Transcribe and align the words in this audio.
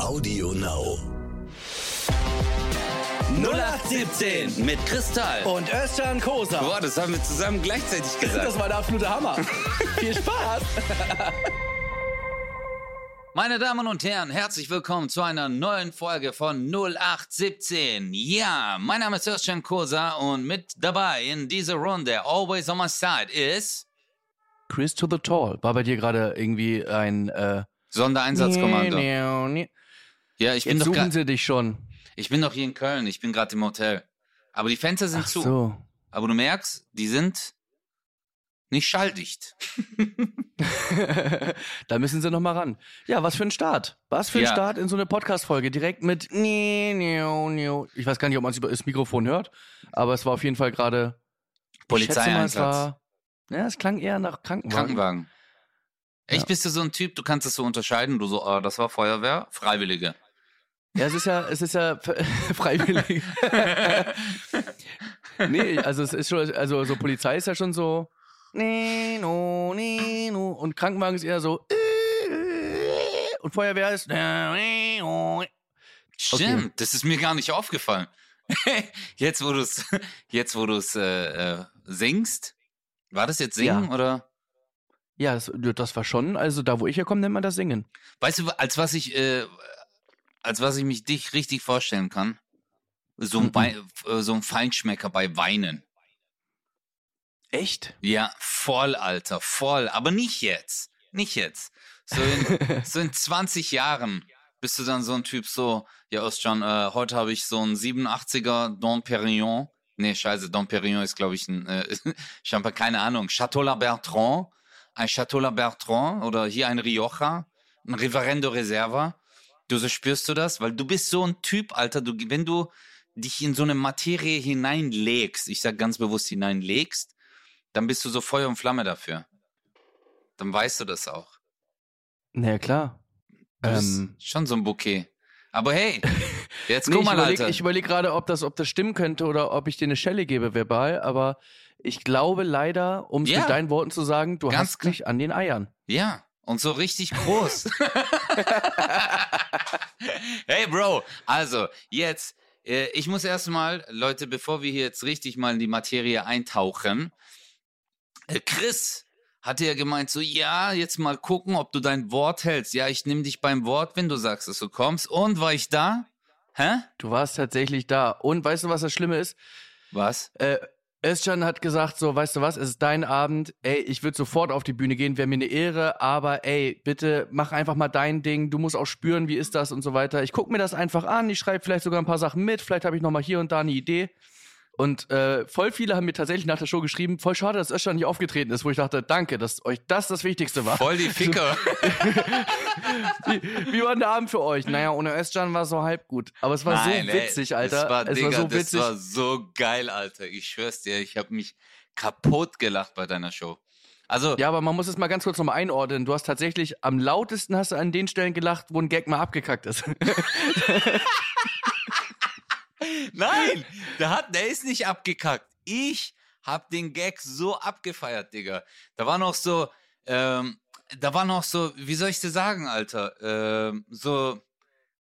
Audio 0.00 0.52
Now. 0.52 0.98
0817 3.42 4.64
mit 4.64 4.84
Kristall. 4.86 5.42
und 5.44 5.68
Özcan 5.72 6.20
Kosa. 6.20 6.60
Boah, 6.60 6.80
das 6.80 6.96
haben 6.96 7.12
wir 7.12 7.22
zusammen 7.22 7.62
gleichzeitig 7.62 8.18
gesagt. 8.20 8.44
Das 8.46 8.58
war 8.58 8.68
der 8.68 8.78
absolute 8.78 9.08
Hammer. 9.08 9.36
Viel 9.98 10.14
Spaß. 10.14 10.62
Meine 13.34 13.58
Damen 13.58 13.86
und 13.86 14.04
Herren, 14.04 14.30
herzlich 14.30 14.70
willkommen 14.70 15.08
zu 15.08 15.22
einer 15.22 15.48
neuen 15.48 15.92
Folge 15.92 16.32
von 16.32 16.68
0817. 16.72 18.10
Ja, 18.12 18.76
mein 18.80 19.00
Name 19.00 19.16
ist 19.16 19.26
Özcan 19.26 19.62
Kosa 19.62 20.12
und 20.12 20.44
mit 20.46 20.72
dabei 20.76 21.24
in 21.24 21.48
dieser 21.48 21.74
Runde, 21.74 22.24
always 22.24 22.68
on 22.68 22.78
my 22.78 22.88
side, 22.88 23.32
ist 23.32 23.86
Chris 24.68 24.94
to 24.94 25.06
the 25.10 25.18
Tall. 25.18 25.58
War 25.62 25.74
bei 25.74 25.82
dir 25.82 25.96
gerade 25.96 26.34
irgendwie 26.36 26.84
ein 26.86 27.28
äh, 27.28 27.64
Sondereinsatzkommando. 27.90 28.96
Nee, 28.96 29.20
nee, 29.20 29.48
nee. 29.48 29.70
Ja, 30.38 30.54
ich 30.54 30.64
bin, 30.64 30.72
Jetzt 30.78 30.80
doch 30.80 30.86
suchen 30.86 30.94
grad, 31.04 31.12
sie 31.12 31.24
dich 31.24 31.44
schon. 31.44 31.78
ich 32.16 32.28
bin 32.28 32.40
doch 32.40 32.52
hier 32.52 32.64
in 32.64 32.74
Köln, 32.74 33.06
ich 33.06 33.20
bin 33.20 33.32
gerade 33.32 33.54
im 33.54 33.64
Hotel. 33.64 34.04
Aber 34.52 34.68
die 34.68 34.76
Fenster 34.76 35.08
sind 35.08 35.22
Ach 35.24 35.28
zu. 35.28 35.42
so. 35.42 35.76
Aber 36.10 36.28
du 36.28 36.34
merkst, 36.34 36.86
die 36.92 37.08
sind 37.08 37.54
nicht 38.70 38.88
schalldicht. 38.88 39.54
da 41.88 41.98
müssen 41.98 42.20
sie 42.20 42.30
noch 42.30 42.40
mal 42.40 42.52
ran. 42.52 42.78
Ja, 43.06 43.22
was 43.22 43.36
für 43.36 43.44
ein 43.44 43.50
Start. 43.50 43.98
Was 44.08 44.30
für 44.30 44.38
ein 44.38 44.44
Ja. 44.44 44.52
Start 44.52 44.78
in 44.78 44.88
so 44.88 44.96
eine 44.96 45.06
Podcast-Folge. 45.06 45.70
Direkt 45.70 46.02
mit. 46.02 46.24
Ich 46.32 48.06
weiß 48.06 48.18
gar 48.18 48.28
nicht, 48.28 48.36
ob 48.38 48.42
man 48.42 48.50
es 48.50 48.56
über 48.58 48.68
das 48.68 48.86
Mikrofon 48.86 49.26
hört, 49.26 49.50
aber 49.92 50.14
es 50.14 50.24
war 50.26 50.32
auf 50.34 50.44
jeden 50.44 50.56
Fall 50.56 50.72
gerade 50.72 51.20
Polizeieinsatz. 51.88 52.56
war, 52.56 53.00
ja, 53.50 53.66
es 53.66 53.78
klang 53.78 53.98
eher 53.98 54.18
nach 54.18 54.42
Krankenwagen. 54.42 54.76
Krankenwagen. 54.96 55.30
Echt, 56.26 56.40
Ja. 56.42 56.46
bist 56.46 56.64
du 56.64 56.70
so 56.70 56.80
ein 56.80 56.90
Typ, 56.92 57.14
du 57.16 57.22
kannst 57.22 57.46
es 57.46 57.54
so 57.54 57.64
unterscheiden, 57.64 58.18
du 58.18 58.26
so, 58.26 58.42
ah, 58.44 58.60
das 58.62 58.78
war 58.78 58.88
Feuerwehr, 58.88 59.46
Freiwillige. 59.50 60.14
Ja, 60.96 61.06
es 61.06 61.14
ist 61.14 61.26
ja, 61.26 61.48
es 61.48 61.60
ist 61.60 61.74
ja 61.74 61.98
freiwillig. 62.54 63.22
nee, 65.48 65.78
also 65.78 66.02
es 66.02 66.12
ist 66.12 66.28
schon, 66.28 66.54
also 66.54 66.84
so 66.84 66.96
Polizei 66.96 67.36
ist 67.36 67.46
ja 67.46 67.54
schon 67.54 67.72
so. 67.72 68.08
Nee, 68.52 69.18
no, 69.18 69.74
nee, 69.74 70.30
no. 70.30 70.52
Und 70.52 70.76
Krankenwagen 70.76 71.16
ist 71.16 71.24
eher 71.24 71.40
so. 71.40 71.66
Und 73.40 73.52
Feuerwehr 73.52 73.90
ist. 73.90 74.08
Stimmt, 76.16 76.80
das 76.80 76.94
ist 76.94 77.04
mir 77.04 77.18
gar 77.18 77.34
nicht 77.34 77.50
aufgefallen. 77.50 78.06
jetzt, 79.16 79.42
wo 79.44 79.52
du 79.52 79.60
es, 79.60 79.84
jetzt, 80.28 80.54
wo 80.54 80.66
du 80.66 80.76
es 80.76 80.94
äh, 80.94 81.00
äh, 81.54 81.64
singst, 81.84 82.54
war 83.10 83.26
das 83.26 83.38
jetzt 83.38 83.56
singen 83.56 83.84
Ja. 83.84 83.94
oder? 83.94 84.30
Ja, 85.16 85.34
das, 85.34 85.50
das 85.54 85.94
war 85.96 86.04
schon, 86.04 86.36
also 86.36 86.62
da, 86.62 86.80
wo 86.80 86.86
ich 86.86 86.96
herkomme, 86.96 87.20
nennt 87.20 87.34
man 87.34 87.42
das 87.42 87.54
Singen. 87.54 87.86
Weißt 88.20 88.40
du, 88.40 88.48
als 88.58 88.76
was 88.78 88.94
ich, 88.94 89.16
äh, 89.16 89.44
als 90.44 90.60
was 90.60 90.76
ich 90.76 90.84
mich 90.84 91.04
dich 91.04 91.32
richtig 91.32 91.62
vorstellen 91.62 92.08
kann? 92.10 92.38
So 93.16 93.38
ein, 93.40 93.46
Mhm. 93.46 93.54
Wei- 93.54 93.76
äh, 94.06 94.20
so 94.22 94.34
ein 94.34 94.42
Feinschmecker 94.42 95.08
bei 95.10 95.36
Weinen. 95.36 95.84
Echt? 97.50 97.94
Ja, 98.00 98.32
voll, 98.38 98.94
Alter, 98.96 99.40
voll. 99.40 99.88
Aber 99.88 100.10
nicht 100.10 100.42
jetzt. 100.42 100.90
Nicht 101.12 101.36
jetzt. 101.36 101.72
So 102.06 102.20
in, 102.20 102.24
so 102.84 103.00
in 103.00 103.12
20 103.12 103.70
Jahren 103.70 104.24
bist 104.60 104.78
du 104.78 104.84
dann 104.84 105.02
so 105.02 105.14
ein 105.14 105.24
Typ 105.24 105.46
so, 105.46 105.86
ja, 106.10 106.22
Ostjan, 106.22 106.62
äh, 106.62 106.90
heute 106.94 107.14
habe 107.16 107.32
ich 107.32 107.44
so 107.44 107.60
einen 107.60 107.76
87er 107.76 108.70
Dom 108.80 109.02
Perignon. 109.02 109.68
Nee, 109.96 110.14
scheiße, 110.14 110.50
Dom 110.50 110.66
Perignon 110.66 111.02
ist, 111.04 111.14
glaube 111.14 111.36
ich, 111.36 111.46
ein 111.46 111.66
äh, 111.66 111.96
Champagner, 112.42 112.72
keine 112.76 113.00
Ahnung. 113.00 113.28
Chateau 113.28 113.62
La 113.62 113.76
Bertrand, 113.76 114.48
ein 114.94 115.06
Chateau 115.06 115.38
La 115.38 115.50
Bertrand 115.50 116.24
oder 116.24 116.46
hier 116.46 116.66
ein 116.68 116.80
Rioja, 116.80 117.46
ein 117.86 117.94
Riverendo 117.94 118.48
Reserva. 118.48 119.14
Du 119.68 119.78
so 119.78 119.88
spürst 119.88 120.28
du 120.28 120.34
das? 120.34 120.60
Weil 120.60 120.72
du 120.72 120.84
bist 120.86 121.08
so 121.10 121.26
ein 121.26 121.40
Typ, 121.42 121.76
Alter, 121.76 122.00
du, 122.00 122.12
wenn 122.28 122.44
du 122.44 122.70
dich 123.14 123.42
in 123.42 123.54
so 123.54 123.62
eine 123.62 123.74
Materie 123.74 124.38
hineinlegst, 124.40 125.48
ich 125.48 125.60
sag 125.60 125.78
ganz 125.78 125.98
bewusst 125.98 126.28
hineinlegst, 126.28 127.14
dann 127.72 127.86
bist 127.86 128.04
du 128.04 128.08
so 128.10 128.20
Feuer 128.20 128.48
und 128.48 128.56
Flamme 128.56 128.84
dafür. 128.84 129.26
Dann 130.36 130.52
weißt 130.52 130.80
du 130.80 130.84
das 130.84 131.08
auch. 131.08 131.38
Na 132.32 132.50
ja, 132.52 132.58
klar. 132.58 133.00
Du 133.62 133.70
bist 133.70 133.98
Ähm, 133.98 134.16
schon 134.18 134.46
so 134.46 134.54
ein 134.56 134.64
Bouquet. 134.64 135.06
Aber 135.52 135.72
hey, 135.72 136.00
jetzt 136.68 136.88
Nee, 136.88 136.94
guck 136.96 137.02
ich 137.02 137.06
mal, 137.06 137.14
überlege 137.14 137.44
Alter. 137.44 137.60
überleg 137.60 137.84
gerade, 137.84 138.12
ob 138.12 138.26
das, 138.26 138.42
ob 138.42 138.56
das 138.56 138.68
stimmen 138.68 138.94
könnte 138.94 139.24
oder 139.26 139.52
ob 139.52 139.68
ich 139.68 139.76
dir 139.76 139.84
eine 139.84 139.96
Schelle 139.96 140.26
gebe 140.26 140.52
verbal, 140.52 141.00
aber 141.00 141.38
ich 141.78 142.02
glaube 142.02 142.42
leider, 142.42 143.10
um 143.10 143.22
es 143.22 143.30
Ja. 143.30 143.40
mit 143.40 143.48
deinen 143.50 143.70
Worten 143.70 143.90
zu 143.92 144.02
sagen, 144.02 144.38
du 144.40 144.48
Ganz 144.48 144.58
hast 144.60 144.78
klar. 144.80 144.90
mich 144.90 145.06
an 145.06 145.18
den 145.20 145.30
Eiern. 145.30 145.68
Ja, 145.86 146.24
und 146.46 146.60
so 146.60 146.72
richtig 146.72 147.10
groß. 147.10 147.68
hey, 150.46 150.66
Bro, 150.66 151.02
also 151.26 151.68
jetzt, 151.90 152.36
äh, 152.64 152.86
ich 152.88 153.06
muss 153.08 153.24
erstmal, 153.24 153.84
Leute, 153.88 154.26
bevor 154.26 154.62
wir 154.62 154.70
hier 154.70 154.82
jetzt 154.82 155.04
richtig 155.04 155.36
mal 155.36 155.54
in 155.54 155.58
die 155.58 155.66
Materie 155.66 156.24
eintauchen, 156.24 157.12
äh, 158.26 158.40
Chris 158.40 159.06
hatte 159.42 159.66
ja 159.66 159.74
gemeint, 159.74 160.08
so, 160.08 160.20
ja, 160.20 160.72
jetzt 160.72 160.98
mal 160.98 161.18
gucken, 161.18 161.54
ob 161.56 161.70
du 161.72 161.80
dein 161.80 162.10
Wort 162.10 162.44
hältst. 162.44 162.72
Ja, 162.72 162.88
ich 162.88 163.04
nehme 163.04 163.22
dich 163.22 163.42
beim 163.42 163.66
Wort, 163.66 163.94
wenn 163.94 164.08
du 164.08 164.16
sagst, 164.16 164.48
dass 164.48 164.58
du 164.58 164.70
kommst. 164.70 165.06
Und 165.10 165.38
war 165.38 165.52
ich 165.52 165.68
da? 165.68 166.06
Hä? 166.54 166.76
Du 166.96 167.10
warst 167.10 167.36
tatsächlich 167.36 167.86
da. 167.86 168.10
Und 168.10 168.42
weißt 168.42 168.64
du, 168.64 168.68
was 168.70 168.80
das 168.80 168.92
Schlimme 168.92 169.18
ist? 169.18 169.36
Was? 169.92 170.30
Äh, 170.36 170.58
Özcan 171.04 171.44
hat 171.44 171.60
gesagt, 171.60 171.98
so, 171.98 172.14
weißt 172.14 172.36
du 172.36 172.40
was, 172.40 172.56
es 172.56 172.70
ist 172.70 172.82
dein 172.82 173.04
Abend, 173.04 173.54
ey, 173.62 173.76
ich 173.76 174.02
würde 174.02 174.16
sofort 174.16 174.50
auf 174.50 174.64
die 174.64 174.72
Bühne 174.72 174.96
gehen, 174.96 175.18
wäre 175.18 175.28
mir 175.28 175.34
eine 175.34 175.46
Ehre, 175.46 176.00
aber 176.00 176.44
ey, 176.44 176.80
bitte 176.84 177.28
mach 177.30 177.52
einfach 177.52 177.74
mal 177.74 177.88
dein 177.88 178.22
Ding, 178.22 178.50
du 178.50 178.58
musst 178.58 178.74
auch 178.74 178.86
spüren, 178.86 179.28
wie 179.28 179.36
ist 179.36 179.54
das 179.54 179.70
und 179.70 179.82
so 179.82 179.92
weiter. 179.92 180.22
Ich 180.22 180.32
guck 180.32 180.50
mir 180.50 180.58
das 180.58 180.72
einfach 180.74 181.04
an, 181.04 181.28
ich 181.28 181.38
schreibe 181.38 181.64
vielleicht 181.64 181.84
sogar 181.84 182.00
ein 182.00 182.06
paar 182.06 182.18
Sachen 182.18 182.44
mit, 182.44 182.62
vielleicht 182.62 182.84
habe 182.84 182.96
ich 182.96 183.02
noch 183.02 183.10
mal 183.10 183.22
hier 183.22 183.40
und 183.40 183.52
da 183.52 183.60
eine 183.60 183.72
Idee. 183.72 184.10
Und 184.76 185.08
äh, 185.10 185.46
voll 185.46 185.70
viele 185.70 185.94
haben 185.94 186.04
mir 186.04 186.12
tatsächlich 186.12 186.46
nach 186.46 186.58
der 186.58 186.66
Show 186.66 186.80
geschrieben, 186.80 187.18
voll 187.18 187.34
schade, 187.34 187.58
dass 187.58 187.70
Özcan 187.70 187.94
nicht 187.96 188.06
aufgetreten 188.06 188.50
ist, 188.50 188.64
wo 188.64 188.70
ich 188.70 188.76
dachte, 188.76 189.02
danke, 189.02 189.38
dass 189.38 189.64
euch 189.64 189.78
das 189.86 190.08
das 190.08 190.24
Wichtigste 190.24 190.66
war. 190.66 190.76
Voll 190.78 190.96
die 190.96 191.10
Ficker. 191.10 191.56
Wie, 193.26 193.72
wie 193.72 193.82
war 193.82 193.90
denn 193.90 194.00
der 194.00 194.08
Abend 194.08 194.30
für 194.30 194.40
euch? 194.40 194.66
Naja, 194.66 194.90
ohne 194.90 195.16
Özcan 195.16 195.52
war 195.54 195.62
es 195.62 195.68
so 195.70 195.82
halb 195.82 196.06
gut. 196.08 196.32
Aber 196.40 196.54
es 196.54 196.64
war 196.64 196.74
Nein, 196.74 197.06
so 197.06 197.12
ey, 197.12 197.22
witzig, 197.22 197.56
Alter. 197.56 197.82
Das 197.82 197.90
war, 197.90 198.08
es 198.08 198.14
Digga, 198.14 198.26
war 198.26 198.32
so 198.40 198.42
das 198.48 198.58
witzig. 198.58 198.80
war 198.80 198.96
so 198.96 199.50
geil, 199.56 199.90
Alter. 199.90 200.26
Ich 200.26 200.48
schwör's 200.48 200.82
dir, 200.82 200.98
ich 201.00 201.16
habe 201.16 201.32
mich 201.34 201.54
kaputt 201.94 202.58
gelacht 202.58 202.94
bei 202.94 203.06
deiner 203.06 203.32
Show. 203.32 203.58
Also, 204.08 204.36
Ja, 204.36 204.48
aber 204.48 204.60
man 204.60 204.76
muss 204.76 204.86
es 204.88 204.98
mal 204.98 205.06
ganz 205.06 205.24
kurz 205.24 205.38
nochmal 205.38 205.56
einordnen. 205.56 206.04
Du 206.04 206.12
hast 206.12 206.24
tatsächlich 206.24 206.84
am 206.84 206.98
lautesten 206.98 207.56
hast 207.56 207.72
du 207.72 207.76
an 207.76 207.90
den 207.92 208.06
Stellen 208.08 208.34
gelacht, 208.34 208.66
wo 208.70 208.80
ein 208.80 208.88
Gag 208.88 209.06
mal 209.08 209.18
abgekackt 209.20 209.66
ist. 209.66 209.84
nein, 213.12 213.64
der 213.98 214.10
hat, 214.10 214.34
der 214.34 214.48
ist 214.48 214.64
nicht 214.64 214.86
abgekackt. 214.86 215.46
Ich 215.64 216.14
hab 216.42 216.70
den 216.70 216.92
Gag 216.92 217.20
so 217.20 217.58
abgefeiert, 217.58 218.32
Digga. 218.32 218.64
Da 218.96 219.06
war 219.06 219.18
noch 219.18 219.34
so, 219.34 219.68
ähm, 220.06 220.58
da 220.98 221.14
war 221.14 221.24
noch 221.24 221.42
so, 221.42 221.72
wie 221.76 221.94
soll 221.94 222.10
ich 222.10 222.20
dir 222.20 222.30
sagen, 222.30 222.68
Alter, 222.68 223.14
ähm, 223.22 223.86
so 223.88 224.40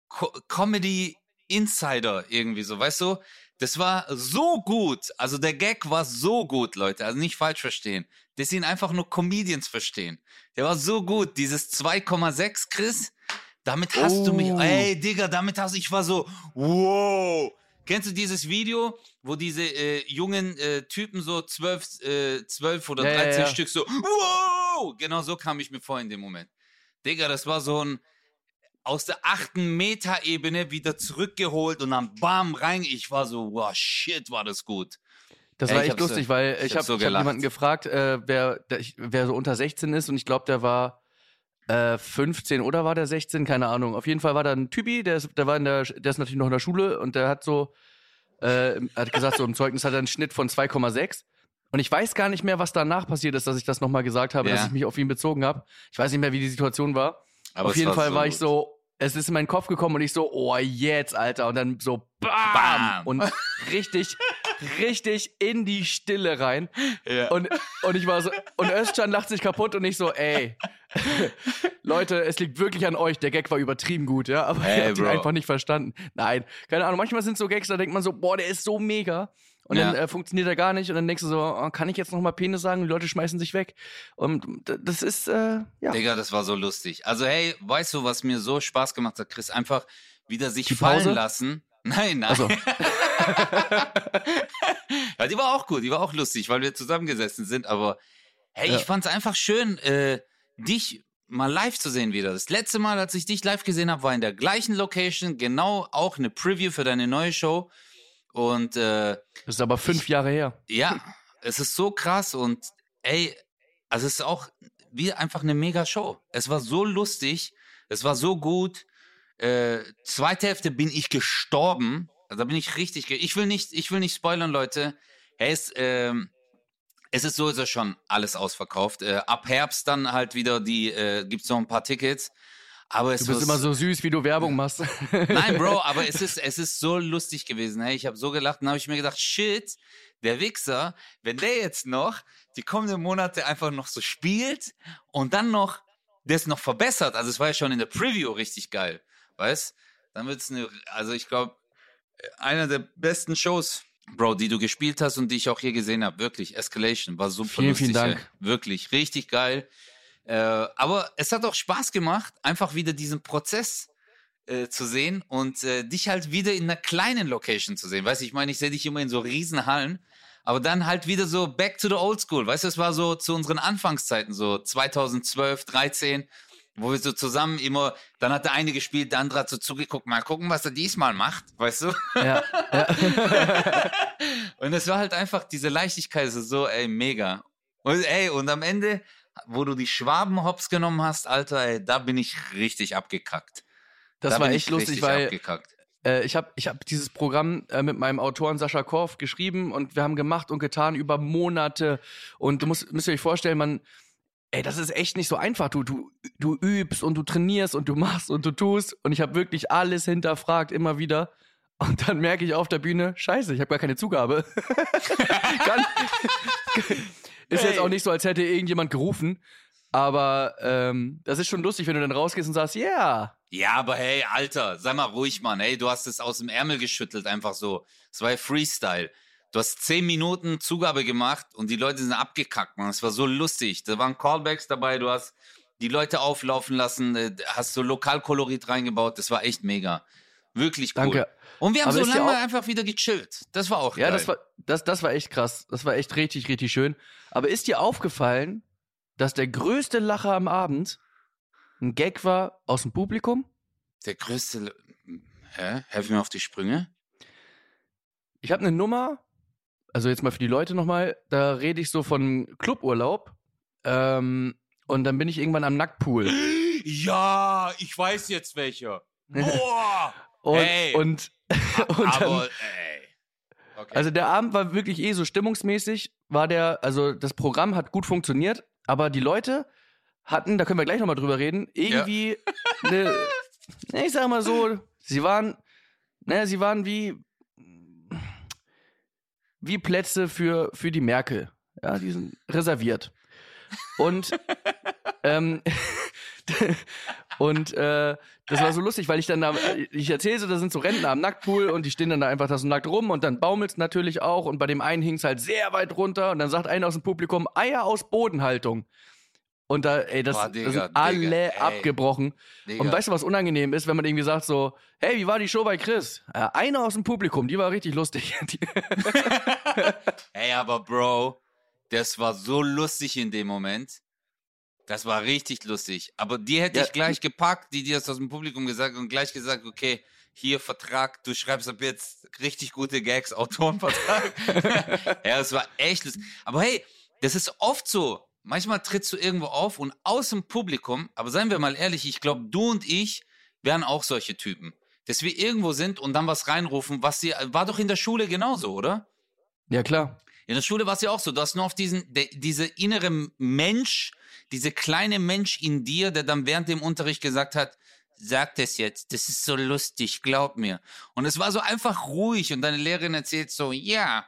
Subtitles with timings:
[0.08, 1.16] Co Comedy
[1.48, 3.16] Insider irgendwie so, weißt du?
[3.58, 5.00] Das war so gut.
[5.18, 7.04] Also der Gag war so gut, Leute.
[7.04, 8.06] Also nicht falsch verstehen.
[8.36, 10.18] Das ihn einfach nur Comedians verstehen.
[10.56, 11.36] Der war so gut.
[11.36, 13.12] Dieses 2,6, Chris.
[13.64, 14.50] Damit hast du mich.
[14.50, 14.58] Oh.
[14.58, 15.78] Ey, Digga, damit hast du.
[15.78, 17.52] Ich war so, wow.
[17.86, 23.04] Kennst du dieses Video, wo diese äh, jungen äh, Typen so zwölf, äh, zwölf oder
[23.04, 23.46] Ja, ja, 13 ja.
[23.46, 24.94] Stück so, wow!
[24.98, 26.48] Genau so kam ich mir vor in dem Moment.
[27.04, 28.00] Digga, das war so ein
[28.82, 32.82] aus der achten Metaebene wieder zurückgeholt und dann bam rein.
[32.82, 34.96] Ich war so, wow, shit, war das gut.
[35.58, 38.18] Das Ey, war echt lustig, weil ich ich hab habe so hab jemanden gefragt, äh,
[38.26, 40.99] wer, der, wer so unter 16 ist und ich glaube, der war
[41.70, 43.94] äh, 15 oder war der 16, keine Ahnung.
[43.94, 46.18] Auf jeden Fall war da ein Typi, der ist, der war in der, der ist
[46.18, 47.72] natürlich noch in der Schule und der hat so,
[48.40, 51.22] äh, hat gesagt, so im Zeugnis hat er einen Schnitt von 2,6.
[51.72, 54.34] Und ich weiß gar nicht mehr, was danach passiert ist, dass ich das nochmal gesagt
[54.34, 54.56] habe, Ja.
[54.56, 55.62] dass ich mich auf ihn bezogen habe.
[55.92, 57.22] Ich weiß nicht mehr, wie die Situation war.
[57.54, 60.02] Aber auf jeden Fall so war ich so, es ist in meinen Kopf gekommen und
[60.02, 61.48] ich so, oh, jetzt, Alter.
[61.48, 62.30] Und dann so, bam!
[62.52, 63.06] Bam.
[63.06, 63.32] Und
[63.72, 64.14] richtig,
[64.78, 66.68] richtig in die Stille rein.
[67.06, 67.28] Ja.
[67.28, 67.48] Und,
[67.82, 70.54] und ich war so, und Özcan lacht sich kaputt und ich so, ey,
[71.82, 73.18] Leute, es liegt wirklich an euch.
[73.18, 75.94] Der Gag war übertrieben gut, ja, aber hey, ihr habt ihn einfach nicht verstanden.
[76.12, 76.98] Nein, keine Ahnung.
[76.98, 79.32] Manchmal sind so Gags, da denkt man so, boah, der ist so mega.
[79.70, 79.92] Und ja.
[79.92, 80.90] dann äh, funktioniert er gar nicht.
[80.90, 82.82] Und dann denkst du so, oh, kann ich jetzt noch mal Penis sagen?
[82.82, 83.76] Und die Leute schmeißen sich weg.
[84.16, 85.92] Und das ist, äh, ja.
[85.92, 87.06] Digga, das war so lustig.
[87.06, 89.48] Also, hey, weißt du, was mir so Spaß gemacht hat, Chris?
[89.48, 89.86] Einfach
[90.26, 91.62] wieder sich fallen lassen.
[91.84, 92.34] Nein, nein.
[92.34, 92.48] So.
[95.18, 97.66] ja, die war auch gut, die war auch lustig, weil wir zusammengesessen sind.
[97.66, 97.96] Aber
[98.50, 98.76] hey, ja.
[98.76, 100.18] ich fand es einfach schön, äh,
[100.56, 102.32] dich mal live zu sehen wieder.
[102.32, 105.86] Das letzte Mal, als ich dich live gesehen habe, war in der gleichen Location, genau
[105.92, 107.70] auch eine Preview für deine neue Show.
[108.32, 109.16] Und äh,
[109.46, 110.62] das ist aber fünf Jahre her.
[110.68, 111.00] Ja,
[111.42, 112.64] es ist so krass und
[113.02, 113.34] ey,
[113.88, 114.48] also es ist auch
[114.92, 116.18] wie einfach eine mega Show.
[116.32, 117.52] Es war so lustig,
[117.88, 118.86] es war so gut.
[119.38, 122.08] Äh, zweite Hälfte bin ich gestorben.
[122.28, 123.06] Also da bin ich richtig.
[123.06, 124.96] Ge ich will nicht, ich will nicht spoilern, Leute.
[125.38, 126.30] Hey, es, ähm,
[127.10, 129.02] es ist sowieso schon alles ausverkauft.
[129.02, 132.30] Äh, ab Herbst dann halt wieder die, äh, gibt's noch ein paar Tickets.
[132.92, 134.82] Aber es du bist immer so süß, wie du Werbung machst.
[135.12, 137.80] Nein, Bro, aber es ist, es ist so lustig gewesen.
[137.82, 139.76] Hey, ich habe so gelacht und habe ich mir gedacht, shit,
[140.24, 142.20] der Wichser, wenn der jetzt noch
[142.56, 144.74] die kommenden Monate einfach noch so spielt
[145.12, 145.80] und dann noch
[146.24, 149.00] das noch verbessert, also es war ja schon in der Preview richtig geil,
[149.36, 149.74] weißt?
[150.12, 151.54] Dann wird es eine, also ich glaube,
[152.38, 153.84] einer der besten Shows,
[154.16, 156.18] Bro, die du gespielt hast und die ich auch hier gesehen habe.
[156.18, 157.86] Wirklich, Escalation war super vielen, lustig.
[157.86, 158.30] Vielen Dank.
[158.40, 159.68] Wirklich, richtig geil.
[160.30, 163.88] Äh, aber es hat auch Spaß gemacht, einfach wieder diesen Prozess
[164.46, 168.04] äh, zu sehen und äh, dich halt wieder in einer kleinen Location zu sehen.
[168.04, 169.98] Weißt du, ich meine, ich sehe dich immer in so riesen Hallen,
[170.44, 172.46] aber dann halt wieder so back to the old school.
[172.46, 176.28] Weißt du, es war so zu unseren Anfangszeiten, so 2012, 13,
[176.76, 180.06] wo wir so zusammen immer, dann hat der eine gespielt, der andere hat so zugeguckt,
[180.06, 181.92] mal gucken, was er diesmal macht, weißt du?
[182.14, 182.44] Ja.
[182.72, 182.86] ja.
[184.58, 187.42] und es war halt einfach diese Leichtigkeit, so, ey, mega.
[187.82, 189.02] Und ey, und am Ende
[189.46, 193.64] wo du die Schwaben hops genommen hast, Alter, ey, da bin ich richtig abgekackt.
[194.20, 195.76] Das da war echt lustig, weil abgekackt.
[196.04, 199.96] Äh, ich habe ich hab dieses Programm äh, mit meinem Autoren Sascha Korf geschrieben und
[199.96, 202.00] wir haben gemacht und getan über Monate.
[202.38, 203.80] Und du musst, müsst ihr euch vorstellen, man,
[204.50, 205.68] ey, das ist echt nicht so einfach.
[205.68, 208.96] Du, du, du übst und du trainierst und du machst und du tust.
[209.02, 211.32] Und ich habe wirklich alles hinterfragt, immer wieder.
[211.78, 214.44] Und dann merke ich auf der Bühne, scheiße, ich habe gar keine Zugabe.
[217.50, 217.70] Ist hey.
[217.70, 219.42] jetzt auch nicht so, als hätte irgendjemand gerufen.
[219.92, 222.82] Aber ähm, das ist schon lustig, wenn du dann rausgehst und sagst, ja.
[222.82, 223.36] Yeah.
[223.52, 225.58] Ja, aber hey, Alter, sei mal ruhig, Mann.
[225.58, 227.84] Hey, du hast es aus dem Ärmel geschüttelt, einfach so.
[228.12, 229.10] Es war ja Freestyle.
[229.50, 232.90] Du hast zehn Minuten Zugabe gemacht und die Leute sind abgekackt, Mann.
[232.90, 233.82] Es war so lustig.
[233.82, 235.34] Da waren Callbacks dabei, du hast
[235.80, 239.18] die Leute auflaufen lassen, äh, hast so Lokalkolorit reingebaut.
[239.18, 240.04] Das war echt mega.
[240.54, 241.02] Wirklich cool.
[241.02, 241.28] Danke.
[241.60, 243.44] Und wir haben Aber so lange einfach wieder gechillt.
[243.52, 244.12] Das war auch Ja, geil.
[244.12, 245.66] das war, das, das war echt krass.
[245.70, 246.96] Das war echt richtig, richtig schön.
[247.30, 248.62] Aber ist dir aufgefallen,
[249.16, 250.98] dass der größte Lacher am Abend
[251.80, 253.44] ein Gag war aus dem Publikum?
[254.06, 254.74] Der größte.
[255.52, 255.84] Hä?
[255.88, 256.88] Helf mir auf die Sprünge.
[258.40, 259.18] Ich habe eine Nummer,
[259.92, 263.32] also jetzt mal für die Leute nochmal, da rede ich so von Cluburlaub.
[263.84, 264.54] Ähm,
[264.86, 266.30] und dann bin ich irgendwann am Nacktpool.
[266.84, 269.02] Ja, ich weiß jetzt welcher.
[269.28, 270.14] Boah!
[270.42, 270.94] Und, hey.
[270.94, 271.32] und
[271.98, 272.48] und ey.
[273.76, 273.94] Okay.
[273.94, 278.04] Also der Abend war wirklich eh so stimmungsmäßig, war der, also das Programm hat gut
[278.04, 279.66] funktioniert, aber die Leute
[280.24, 282.36] hatten, da können wir gleich nochmal drüber reden, irgendwie
[282.84, 282.90] ja.
[282.90, 283.14] ne,
[283.92, 285.56] ne, ich sag mal so, sie waren,
[286.26, 287.16] naja, sie waren wie,
[289.60, 291.50] wie Plätze für, für die Merkel.
[291.82, 293.12] Ja, die sind reserviert.
[293.96, 294.30] Und
[295.22, 295.62] ähm,
[297.40, 298.16] und äh,
[298.48, 299.54] das war so lustig, weil ich dann da,
[299.92, 302.48] ich erzähle so, da sind so Rentner am Nacktpool und die stehen dann da einfach
[302.48, 305.14] da so nackt rum und dann baumelt es natürlich auch und bei dem einen hing
[305.14, 308.84] es halt sehr weit runter und dann sagt einer aus dem Publikum, Eier aus Bodenhaltung.
[309.68, 312.34] Und da, ey, das, Boah, Digga, das sind alle Digga, abgebrochen.
[312.68, 312.84] Digga.
[312.84, 315.48] Und weißt du, was unangenehm ist, wenn man irgendwie sagt so, hey, wie war die
[315.48, 316.22] Show bei Chris?
[316.34, 318.34] Äh, einer aus dem Publikum, die war richtig lustig.
[320.34, 321.40] ey, aber Bro,
[321.88, 324.02] das war so lustig in dem Moment.
[324.90, 326.12] Das war richtig lustig.
[326.16, 326.84] Aber die hätte ja.
[326.84, 330.58] ich gleich gepackt, die dir das aus dem Publikum gesagt und gleich gesagt, okay, hier
[330.58, 334.32] Vertrag, du schreibst ab jetzt richtig gute Gags, Autorenvertrag.
[335.24, 336.24] ja, das war echt lustig.
[336.44, 336.84] Aber hey,
[337.20, 338.26] das ist oft so.
[338.42, 342.20] Manchmal trittst du irgendwo auf und aus dem Publikum, aber seien wir mal ehrlich, ich
[342.20, 343.22] glaube, du und ich
[343.62, 344.74] wären auch solche Typen.
[345.06, 348.26] Dass wir irgendwo sind und dann was reinrufen, was sie, war doch in der Schule
[348.26, 349.06] genauso, oder?
[349.68, 350.20] Ja, klar.
[350.50, 351.30] In der Schule war es ja auch so.
[351.30, 354.10] Du hast nur auf diesen, de, diese innere Mensch,
[354.50, 357.78] diese kleine Mensch in dir, der dann während dem Unterricht gesagt hat,
[358.16, 360.80] sag das jetzt, das ist so lustig, glaub mir.
[361.14, 364.26] Und es war so einfach ruhig und deine Lehrerin erzählt so, ja.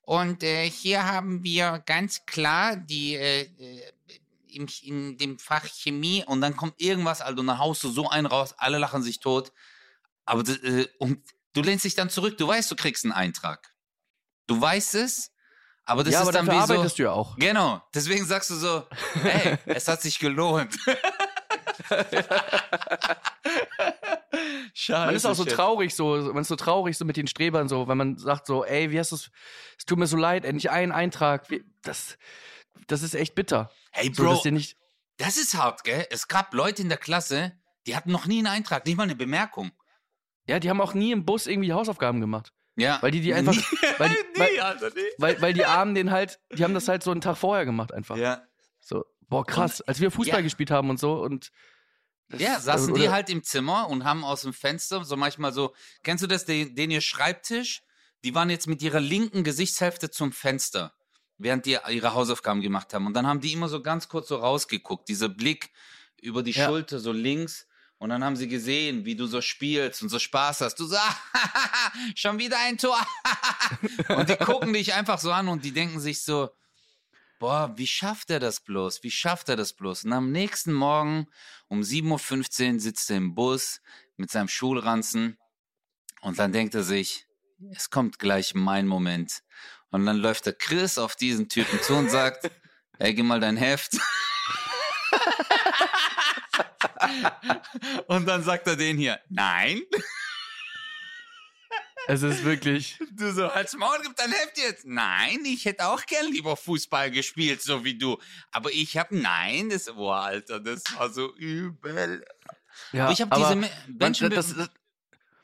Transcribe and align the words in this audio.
Und 0.00 0.42
äh, 0.42 0.70
hier 0.70 1.04
haben 1.04 1.44
wir 1.44 1.82
ganz 1.84 2.24
klar 2.24 2.74
die, 2.74 3.16
äh, 3.16 3.42
äh 3.42 3.92
im, 4.48 4.68
in 4.80 5.18
dem 5.18 5.38
Fach 5.38 5.66
Chemie 5.66 6.24
und 6.24 6.40
dann 6.40 6.56
kommt 6.56 6.80
irgendwas, 6.80 7.20
also 7.20 7.46
haust 7.58 7.84
du 7.84 7.90
so 7.90 8.08
einen 8.08 8.26
raus, 8.26 8.54
alle 8.56 8.78
lachen 8.78 9.02
sich 9.02 9.20
tot. 9.20 9.52
Aber 10.24 10.48
äh, 10.48 10.88
und 10.98 11.22
du 11.52 11.60
lehnst 11.60 11.84
dich 11.84 11.94
dann 11.94 12.08
zurück, 12.08 12.38
du 12.38 12.48
weißt, 12.48 12.70
du 12.70 12.74
kriegst 12.74 13.04
einen 13.04 13.12
Eintrag. 13.12 13.74
Du 14.46 14.58
weißt 14.58 14.94
es, 14.94 15.30
aber 15.88 16.04
das 16.04 16.12
ja, 16.12 16.20
ist 16.20 16.28
aber 16.28 16.32
dann 16.32 16.46
dafür 16.46 16.62
wie 16.62 16.66
so. 16.66 16.72
arbeitest 16.74 16.98
du 16.98 17.02
ja 17.04 17.12
auch. 17.12 17.36
Genau, 17.36 17.82
deswegen 17.94 18.24
sagst 18.26 18.50
du 18.50 18.54
so, 18.56 18.86
hey, 19.22 19.56
es 19.66 19.88
hat 19.88 20.02
sich 20.02 20.18
gelohnt. 20.18 20.76
Scheiße. 24.74 25.06
Man 25.06 25.14
ist 25.14 25.26
auch 25.26 25.34
so 25.34 25.44
Chef. 25.44 25.54
traurig, 25.54 25.94
so, 25.94 26.16
man 26.32 26.42
ist 26.42 26.48
so 26.48 26.56
traurig 26.56 26.96
so 26.96 27.04
mit 27.04 27.16
den 27.16 27.26
Strebern, 27.26 27.68
so, 27.68 27.88
wenn 27.88 27.96
man 27.98 28.18
sagt 28.18 28.46
so, 28.46 28.64
ey, 28.64 28.90
wie 28.90 28.98
hast 28.98 29.12
du 29.12 29.16
es, 29.16 29.30
es 29.78 29.84
tut 29.84 29.98
mir 29.98 30.06
so 30.06 30.16
leid, 30.16 30.44
endlich 30.44 30.70
einen 30.70 30.92
Eintrag, 30.92 31.50
wie, 31.50 31.64
das, 31.82 32.18
das 32.86 33.02
ist 33.02 33.14
echt 33.14 33.34
bitter. 33.34 33.70
Hey, 33.90 34.12
So, 34.12 34.22
Bro, 34.22 34.42
dir 34.42 34.52
nicht, 34.52 34.76
das 35.16 35.36
ist 35.36 35.54
hart, 35.56 35.84
gell? 35.84 36.06
Es 36.10 36.28
gab 36.28 36.52
Leute 36.54 36.82
in 36.82 36.88
der 36.88 36.98
Klasse, 36.98 37.52
die 37.86 37.96
hatten 37.96 38.12
noch 38.12 38.26
nie 38.26 38.38
einen 38.38 38.46
Eintrag, 38.48 38.84
nicht 38.86 38.96
mal 38.96 39.04
eine 39.04 39.16
Bemerkung. 39.16 39.72
ja, 40.46 40.58
die 40.60 40.68
haben 40.70 40.80
auch 40.80 40.94
nie 40.94 41.12
im 41.12 41.24
Bus 41.24 41.46
irgendwie 41.46 41.72
Hausaufgaben 41.72 42.20
gemacht. 42.20 42.52
Ja. 42.78 42.98
Weil 43.02 43.10
die 43.10 43.20
die 43.20 43.34
einfach, 43.34 43.54
weil 43.98 44.08
die, 44.10 44.38
weil, 44.40 44.60
Alter, 44.60 44.90
nie. 44.90 45.00
weil, 45.18 45.40
weil 45.42 45.52
die 45.52 45.64
Armen 45.64 45.94
den 45.94 46.10
halt, 46.10 46.38
die 46.56 46.64
haben 46.64 46.74
das 46.74 46.88
halt 46.88 47.02
so 47.02 47.10
einen 47.10 47.20
Tag 47.20 47.36
vorher 47.36 47.64
gemacht 47.64 47.92
einfach. 47.92 48.16
Ja. 48.16 48.42
So, 48.80 49.04
boah, 49.28 49.44
krass, 49.44 49.80
als 49.82 50.00
wir 50.00 50.10
Fußball 50.10 50.38
ja. 50.38 50.42
gespielt 50.42 50.70
haben 50.70 50.88
und 50.90 50.98
so 50.98 51.14
und 51.20 51.50
das- 52.30 52.40
Ja, 52.40 52.60
saßen 52.60 52.92
oder- 52.92 53.02
die 53.02 53.08
halt 53.10 53.30
im 53.30 53.42
Zimmer 53.42 53.88
und 53.88 54.04
haben 54.04 54.24
aus 54.24 54.42
dem 54.42 54.52
Fenster 54.52 55.04
so 55.04 55.16
manchmal 55.16 55.52
so, 55.52 55.74
kennst 56.02 56.22
du 56.22 56.28
das, 56.28 56.44
den, 56.44 56.74
den 56.74 56.90
ihr 56.90 57.00
Schreibtisch? 57.00 57.82
Die 58.24 58.34
waren 58.34 58.50
jetzt 58.50 58.66
mit 58.66 58.82
ihrer 58.82 58.98
linken 59.00 59.44
Gesichtshälfte 59.44 60.10
zum 60.10 60.32
Fenster, 60.32 60.92
während 61.36 61.66
die 61.66 61.78
ihre 61.88 62.14
Hausaufgaben 62.14 62.60
gemacht 62.60 62.92
haben. 62.92 63.06
Und 63.06 63.14
dann 63.14 63.26
haben 63.28 63.40
die 63.40 63.52
immer 63.52 63.68
so 63.68 63.80
ganz 63.80 64.08
kurz 64.08 64.26
so 64.28 64.36
rausgeguckt, 64.36 65.08
dieser 65.08 65.28
Blick 65.28 65.70
über 66.20 66.42
die 66.42 66.50
Ja. 66.50 66.66
Schulter 66.66 66.98
so 66.98 67.12
links. 67.12 67.67
Und 67.98 68.10
dann 68.10 68.22
haben 68.22 68.36
sie 68.36 68.46
gesehen, 68.46 69.04
wie 69.04 69.16
du 69.16 69.26
so 69.26 69.40
spielst 69.40 70.02
und 70.02 70.08
so 70.08 70.20
Spaß 70.20 70.60
hast. 70.60 70.76
Du 70.76 70.86
so, 70.86 70.96
schon 72.14 72.38
wieder 72.38 72.58
ein 72.60 72.78
Tor. 72.78 73.04
und 74.16 74.28
die 74.28 74.36
gucken 74.36 74.72
dich 74.72 74.94
einfach 74.94 75.18
so 75.18 75.32
an 75.32 75.48
und 75.48 75.64
die 75.64 75.72
denken 75.72 75.98
sich 75.98 76.22
so, 76.22 76.50
boah, 77.40 77.72
wie 77.76 77.86
schafft 77.86 78.30
er 78.30 78.38
das 78.38 78.60
bloß? 78.60 79.02
Wie 79.02 79.10
schafft 79.10 79.48
er 79.48 79.56
das 79.56 79.72
bloß? 79.72 80.04
Und 80.04 80.12
am 80.12 80.30
nächsten 80.30 80.72
Morgen 80.72 81.26
um 81.66 81.80
7.15 81.80 82.74
Uhr 82.74 82.80
sitzt 82.80 83.10
er 83.10 83.16
im 83.16 83.34
Bus 83.34 83.80
mit 84.16 84.30
seinem 84.30 84.48
Schulranzen 84.48 85.36
und 86.20 86.38
dann 86.38 86.52
denkt 86.52 86.74
er 86.74 86.84
sich, 86.84 87.26
es 87.72 87.90
kommt 87.90 88.18
gleich 88.18 88.54
mein 88.54 88.86
Moment. 88.86 89.42
Und 89.90 90.06
dann 90.06 90.18
läuft 90.18 90.46
der 90.46 90.52
Chris 90.52 90.98
auf 90.98 91.16
diesen 91.16 91.48
Typen 91.48 91.80
zu 91.82 91.94
und 91.94 92.10
sagt, 92.10 92.50
ey, 92.98 93.14
gib 93.14 93.24
mal 93.24 93.40
dein 93.40 93.56
Heft. 93.56 93.92
und 98.06 98.26
dann 98.26 98.42
sagt 98.42 98.66
er 98.66 98.76
den 98.76 98.96
hier, 98.98 99.18
nein. 99.28 99.82
Es 102.10 102.22
ist 102.22 102.42
wirklich, 102.44 102.98
Du 103.12 103.30
so, 103.32 103.54
halt's 103.54 103.76
Maul, 103.76 103.98
gib 104.02 104.16
dein 104.16 104.30
Heft 104.30 104.56
jetzt. 104.56 104.86
Nein, 104.86 105.40
ich 105.44 105.66
hätte 105.66 105.86
auch 105.86 106.06
gern 106.06 106.32
lieber 106.32 106.56
Fußball 106.56 107.10
gespielt, 107.10 107.60
so 107.60 107.84
wie 107.84 107.98
du. 107.98 108.16
Aber 108.50 108.70
ich 108.72 108.96
hab, 108.96 109.12
nein, 109.12 109.68
das, 109.68 109.84
boah, 109.92 110.20
Alter, 110.22 110.58
das 110.58 110.84
war 110.96 111.10
so 111.10 111.34
übel. 111.36 112.24
ja, 112.92 113.04
Aber 113.04 113.12
ich 113.12 113.20
habe 113.20 113.36
diese 113.36 113.56
man, 113.56 113.68
Menschen... 113.98 114.30
das, 114.30 114.54
das, 114.56 114.70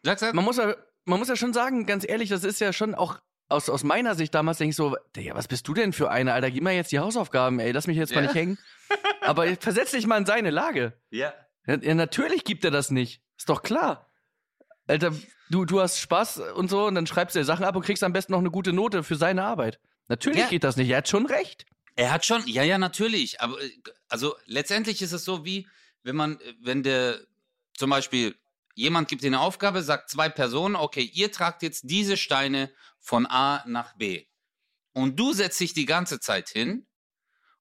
Sag, 0.02 0.18
sag. 0.20 0.34
man 0.34 0.44
muss 0.44 0.56
ja, 0.56 0.74
man 1.04 1.18
muss 1.18 1.28
ja 1.28 1.36
schon 1.36 1.52
sagen, 1.52 1.84
ganz 1.84 2.06
ehrlich, 2.08 2.30
das 2.30 2.44
ist 2.44 2.60
ja 2.60 2.72
schon 2.72 2.94
auch 2.94 3.18
aus, 3.48 3.68
aus 3.68 3.84
meiner 3.84 4.14
Sicht 4.14 4.34
damals 4.34 4.56
denke 4.56 4.70
ich 4.70 4.76
so, 4.76 4.96
Digga, 5.16 5.34
was 5.34 5.48
bist 5.48 5.68
du 5.68 5.74
denn 5.74 5.92
für 5.92 6.10
einer, 6.10 6.32
Alter? 6.32 6.50
Gib 6.50 6.62
mal 6.62 6.72
jetzt 6.72 6.92
die 6.92 6.98
Hausaufgaben, 6.98 7.58
ey, 7.60 7.72
lass 7.72 7.86
mich 7.86 7.98
jetzt 7.98 8.14
mal 8.14 8.22
Ja. 8.22 8.26
nicht 8.28 8.36
hängen. 8.36 8.58
Aber 9.20 9.46
versetz 9.56 9.90
dich 9.90 10.06
mal 10.06 10.16
in 10.16 10.24
seine 10.26 10.48
Lage. 10.50 10.98
Ja. 11.10 11.34
Ja, 11.66 11.94
natürlich 11.94 12.44
gibt 12.44 12.64
er 12.64 12.70
das 12.70 12.90
nicht. 12.90 13.22
Ist 13.36 13.48
doch 13.48 13.62
klar. 13.62 14.10
Alter, 14.86 15.14
du, 15.50 15.64
du 15.64 15.80
hast 15.80 15.98
Spaß 15.98 16.38
und 16.54 16.68
so 16.68 16.86
und 16.86 16.94
dann 16.94 17.06
schreibst 17.06 17.34
du 17.34 17.40
dir 17.40 17.44
Sachen 17.44 17.64
ab 17.64 17.74
und 17.74 17.82
kriegst 17.84 18.04
am 18.04 18.12
besten 18.12 18.32
noch 18.32 18.40
eine 18.40 18.50
gute 18.50 18.72
Note 18.72 19.02
für 19.02 19.16
seine 19.16 19.44
Arbeit. 19.44 19.80
Natürlich 20.08 20.40
Ja. 20.40 20.48
geht 20.48 20.64
das 20.64 20.76
nicht. 20.76 20.90
Er 20.90 20.98
hat 20.98 21.08
schon 21.08 21.26
recht. 21.26 21.64
Er 21.96 22.12
hat 22.12 22.24
schon, 22.26 22.46
ja, 22.46 22.62
ja, 22.62 22.76
natürlich. 22.76 23.40
Aber 23.40 23.60
äh, 23.62 23.70
also 24.08 24.34
letztendlich 24.46 25.00
ist 25.00 25.12
es 25.12 25.24
so 25.24 25.44
wie, 25.44 25.66
wenn 26.02 26.16
man, 26.16 26.38
wenn 26.60 26.82
der 26.82 27.18
zum 27.76 27.88
Beispiel 27.90 28.36
jemand 28.74 29.08
gibt 29.08 29.22
dir 29.22 29.28
eine 29.28 29.40
Aufgabe, 29.40 29.82
sagt 29.82 30.10
zwei 30.10 30.28
Personen, 30.28 30.76
okay, 30.76 31.02
ihr 31.14 31.32
tragt 31.32 31.62
jetzt 31.62 31.82
diese 31.84 32.16
Steine 32.16 32.70
von 32.98 33.26
A 33.26 33.64
nach 33.66 33.94
B. 33.96 34.26
Und 34.92 35.18
du 35.18 35.32
setzt 35.32 35.58
dich 35.60 35.72
die 35.72 35.86
ganze 35.86 36.20
Zeit 36.20 36.48
hin 36.50 36.86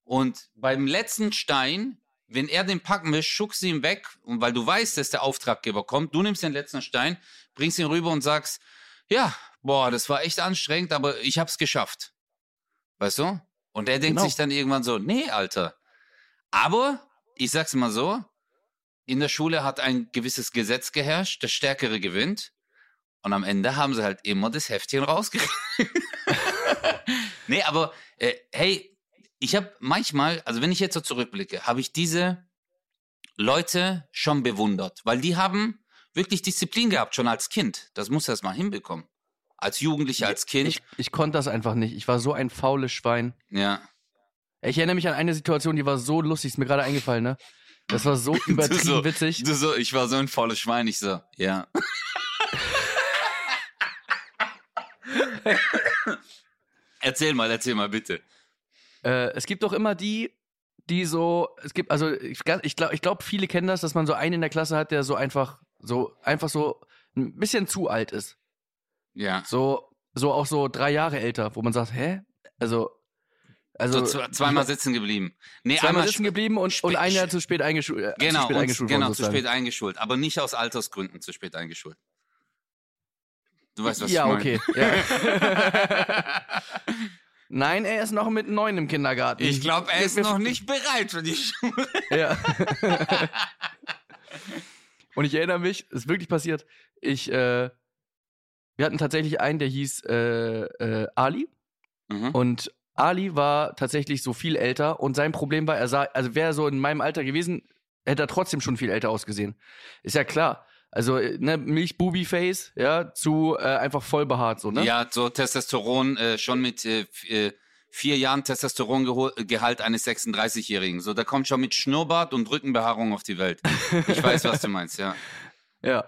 und 0.04 0.50
beim 0.56 0.86
letzten 0.88 1.32
Stein, 1.32 2.00
wenn 2.34 2.48
er 2.50 2.64
den 2.64 2.80
packen 2.82 3.14
will, 3.14 3.24
schuckst 3.24 3.62
du 3.62 3.68
ihn 3.68 3.84
weg 3.84 4.08
und 4.24 4.42
weil 4.42 4.54
du 4.54 4.66
weißt, 4.66 4.98
dass 4.98 5.10
der 5.10 5.24
Auftraggeber 5.24 5.84
kommt, 5.86 6.16
du 6.16 6.24
nimmst 6.24 6.44
den 6.44 6.54
letzten 6.54 6.82
Stein, 6.82 7.18
bringst 7.54 7.78
ihn 7.80 7.86
rüber 7.86 8.10
und 8.12 8.22
sagst, 8.22 8.62
ja, 9.08 9.36
boah, 9.62 9.92
das 9.92 10.10
war 10.10 10.24
echt 10.24 10.40
anstrengend, 10.40 10.94
aber 10.94 11.20
ich 11.22 11.38
hab's 11.38 11.58
geschafft. 11.58 12.14
Weißt 12.98 13.20
du? 13.20 13.40
Und 13.72 13.90
er 13.90 14.00
denkt 14.00 14.18
Genau. 14.18 14.28
sich 14.28 14.36
dann 14.36 14.52
irgendwann 14.52 14.84
so, 14.84 14.98
nee, 14.98 15.30
Alter. 15.30 15.76
Aber, 16.52 17.08
ich 17.36 17.52
sag's 17.52 17.74
mal 17.74 17.92
so, 17.92 18.24
in 19.06 19.20
der 19.20 19.30
Schule 19.30 19.64
hat 19.64 19.80
ein 19.80 20.10
gewisses 20.12 20.52
Gesetz 20.52 20.92
geherrscht, 20.92 21.44
der 21.44 21.48
Stärkere 21.50 22.00
gewinnt. 22.00 22.54
Und 23.22 23.34
am 23.34 23.44
Ende 23.44 23.76
haben 23.76 23.94
sie 23.94 24.04
halt 24.04 24.20
immer 24.24 24.50
das 24.50 24.70
Heftchen 24.70 25.04
rausgekriegt. 25.04 25.52
nee, 27.48 27.64
aber 27.64 27.94
äh, 28.18 28.34
hey, 28.52 28.93
ich 29.44 29.56
habe 29.58 29.76
manchmal, 29.82 30.42
also 30.46 30.62
wenn 30.62 30.72
ich 30.72 30.80
jetzt 30.80 30.94
so 30.94 31.02
zurückblicke, 31.02 31.64
habe 31.64 31.82
ich 31.82 31.92
diese 31.92 32.48
Leute 33.36 34.08
schon 34.14 34.42
bewundert, 34.42 35.02
weil 35.04 35.20
die 35.20 35.36
haben 35.36 35.84
wirklich 36.14 36.42
Disziplin 36.44 36.90
gehabt, 36.90 37.14
schon 37.14 37.28
als 37.28 37.50
Kind. 37.50 37.92
Das 37.94 38.10
muss 38.10 38.30
er 38.30 38.36
erst 38.36 38.44
mal 38.44 38.54
hinbekommen. 38.54 39.06
Als 39.58 39.82
Jugendlicher, 39.82 40.28
als 40.28 40.46
Kind. 40.46 40.70
Ich, 40.70 40.82
ich 40.96 41.12
konnte 41.12 41.38
das 41.38 41.50
einfach 41.50 41.76
nicht. 41.76 41.94
Ich 41.94 42.08
war 42.08 42.20
so 42.20 42.32
ein 42.32 42.50
faules 42.50 42.94
Schwein. 42.94 43.34
ja. 43.50 43.82
Ich 44.66 44.78
erinnere 44.78 44.96
mich 44.96 45.10
an 45.10 45.14
eine 45.14 45.34
Situation, 45.34 45.76
die 45.76 45.86
war 45.86 45.98
so 45.98 46.22
lustig, 46.22 46.52
ist 46.52 46.58
mir 46.58 46.66
gerade 46.66 46.84
eingefallen, 46.84 47.22
ne? 47.22 47.36
Das 47.88 48.06
war 48.06 48.16
so 48.16 48.38
übertrieben 48.46 48.82
so, 48.82 49.04
witzig. 49.04 49.44
Du 49.44 49.54
so, 49.54 49.76
ich 49.76 49.92
war 49.92 50.08
so 50.08 50.16
ein 50.16 50.30
faules 50.30 50.58
Schwein, 50.58 50.88
ich 50.88 51.00
so, 51.00 51.20
ja. 51.36 51.68
erzähl 57.02 57.34
mal, 57.34 57.52
erzähl 57.52 57.76
mal, 57.76 57.90
bitte. 57.90 58.22
Äh, 59.04 59.32
es 59.34 59.46
gibt 59.46 59.64
doch 59.64 59.74
immer 59.74 59.96
die, 59.96 60.34
die 60.90 61.06
so, 61.06 61.50
es 61.64 61.74
gibt, 61.74 61.92
also 61.92 62.12
ich, 62.12 62.40
ich 62.64 62.76
glaube, 62.76 62.94
ich 62.94 63.02
glaub, 63.02 63.24
viele 63.24 63.48
kennen 63.48 63.68
das, 63.68 63.82
dass 63.82 63.94
man 63.96 64.06
so 64.06 64.14
einen 64.14 64.34
in 64.34 64.42
der 64.42 64.50
Klasse 64.50 64.76
hat, 64.78 64.92
der 64.92 65.04
so 65.04 65.16
einfach, 65.16 65.60
so 65.80 66.14
einfach 66.24 66.50
so 66.50 66.82
ein 67.16 67.36
bisschen 67.38 67.68
zu 67.68 67.90
alt 67.90 68.12
ist. 68.12 68.38
Ja. 69.14 69.44
So, 69.46 69.90
so 70.14 70.32
auch 70.34 70.46
so 70.46 70.68
drei 70.68 70.92
Jahre 70.92 71.20
älter, 71.20 71.56
wo 71.56 71.62
man 71.62 71.74
sagt, 71.74 71.94
hä? 71.94 72.22
Also, 72.60 72.90
also 73.76 74.06
So, 74.06 74.20
zwe- 74.20 74.32
zweimal 74.32 74.66
sitzen 74.66 74.94
geblieben. 74.94 75.36
Nee, 75.64 75.78
zweimal 75.78 75.90
einmal 75.90 76.08
sitzen 76.08 76.24
geblieben 76.24 76.58
und, 76.58 76.84
und 76.84 76.96
ein 76.96 77.12
Jahr 77.12 77.28
zu 77.30 77.40
spät 77.42 77.62
eingeschult. 77.62 78.04
Äh, 78.04 78.14
Genau, 78.20 78.40
zu 78.42 78.46
spät 78.46 78.58
eingeschult 78.58 78.90
genau, 78.90 79.14
zu 79.14 79.24
spät 79.26 79.46
eingeschult, 79.48 79.98
aber 79.98 80.18
nicht 80.18 80.40
aus 80.40 80.54
Altersgründen 80.54 81.22
zu 81.22 81.32
spät 81.34 81.56
eingeschult. 81.56 81.98
Du 83.76 83.84
weißt, 83.84 84.02
was 84.02 84.12
ja, 84.12 84.26
ich 84.38 84.44
meine. 84.46 84.60
okay. 84.60 84.60
Ja. 84.76 86.52
Nein, 87.56 87.86
er 87.86 88.02
ist 88.02 88.12
noch 88.12 88.32
mit 88.32 88.48
neun 88.48 88.80
im 88.80 88.88
Kindergarten. 88.88 89.44
Ich 89.44 89.62
glaube, 89.62 89.92
er 89.92 90.04
ist 90.04 90.18
noch 90.18 90.40
nicht 90.40 90.66
bereit 90.66 91.12
für 91.12 91.22
die 91.22 91.36
Schule. 91.36 91.88
Ja. 92.10 92.36
Und 95.16 95.26
ich 95.26 95.36
erinnere 95.36 95.60
mich, 95.60 95.88
ist 95.92 96.10
wirklich 96.10 96.28
passiert. 96.28 96.66
Ich, 97.00 97.32
äh, 97.32 97.70
wir 98.76 98.86
hatten 98.86 98.98
tatsächlich 98.98 99.40
einen, 99.40 99.60
der 99.60 99.68
hieß 99.68 100.04
äh, 100.06 100.64
äh, 100.64 101.08
Ali. 101.14 101.48
Mhm. 102.08 102.32
Und 102.32 102.74
Ali 102.96 103.36
war 103.36 103.76
tatsächlich 103.76 104.24
so 104.24 104.34
viel 104.34 104.56
älter. 104.56 105.00
Und 105.00 105.16
sein 105.16 105.32
Problem 105.32 105.68
war, 105.68 105.78
er 105.78 105.88
sah, 105.88 106.06
also 106.06 106.34
wäre 106.34 106.48
er 106.48 106.54
so 106.54 106.68
in 106.68 106.80
meinem 106.80 107.02
Alter 107.02 107.24
gewesen, 107.24 107.70
hätte 108.04 108.24
er 108.24 108.28
trotzdem 108.28 108.62
schon 108.62 108.78
viel 108.78 108.90
älter 108.90 109.12
ausgesehen. 109.12 109.54
Ist 110.02 110.16
ja 110.16 110.24
klar. 110.24 110.66
Also, 110.96 111.18
äh, 111.18 111.38
ne, 111.40 111.58
Milch-Bubi-Face, 111.58 112.72
ja, 112.76 113.14
zu 113.14 113.58
äh, 113.58 113.64
einfach 113.64 114.04
voll 114.04 114.28
behaart, 114.28 114.60
so, 114.60 114.70
ne? 114.70 114.86
Ja, 114.86 115.08
so 115.10 115.28
Testosteron, 115.28 116.18
äh, 116.18 116.38
schon 116.38 116.62
mit 116.62 116.86
äh, 116.86 117.08
äh, 117.28 117.52
vier 117.90 118.16
Jahren 118.20 118.44
Testosterongehalt 118.44 119.82
eines 119.82 120.06
36-Jährigen. 120.06 121.02
So, 121.02 121.16
der 121.16 121.26
kommt 121.26 121.48
schon 121.48 121.62
mit 121.62 121.74
Schnurrbart 121.74 122.32
und 122.32 122.50
Rückenbehaarung 122.50 123.12
auf 123.12 123.24
die 123.24 123.40
Welt. 123.40 123.60
Ich 124.08 124.22
weiß, 124.22 124.44
was 124.46 124.62
du 124.62 124.68
meinst, 124.68 125.00
ja. 125.00 125.16
Ja. 125.82 126.06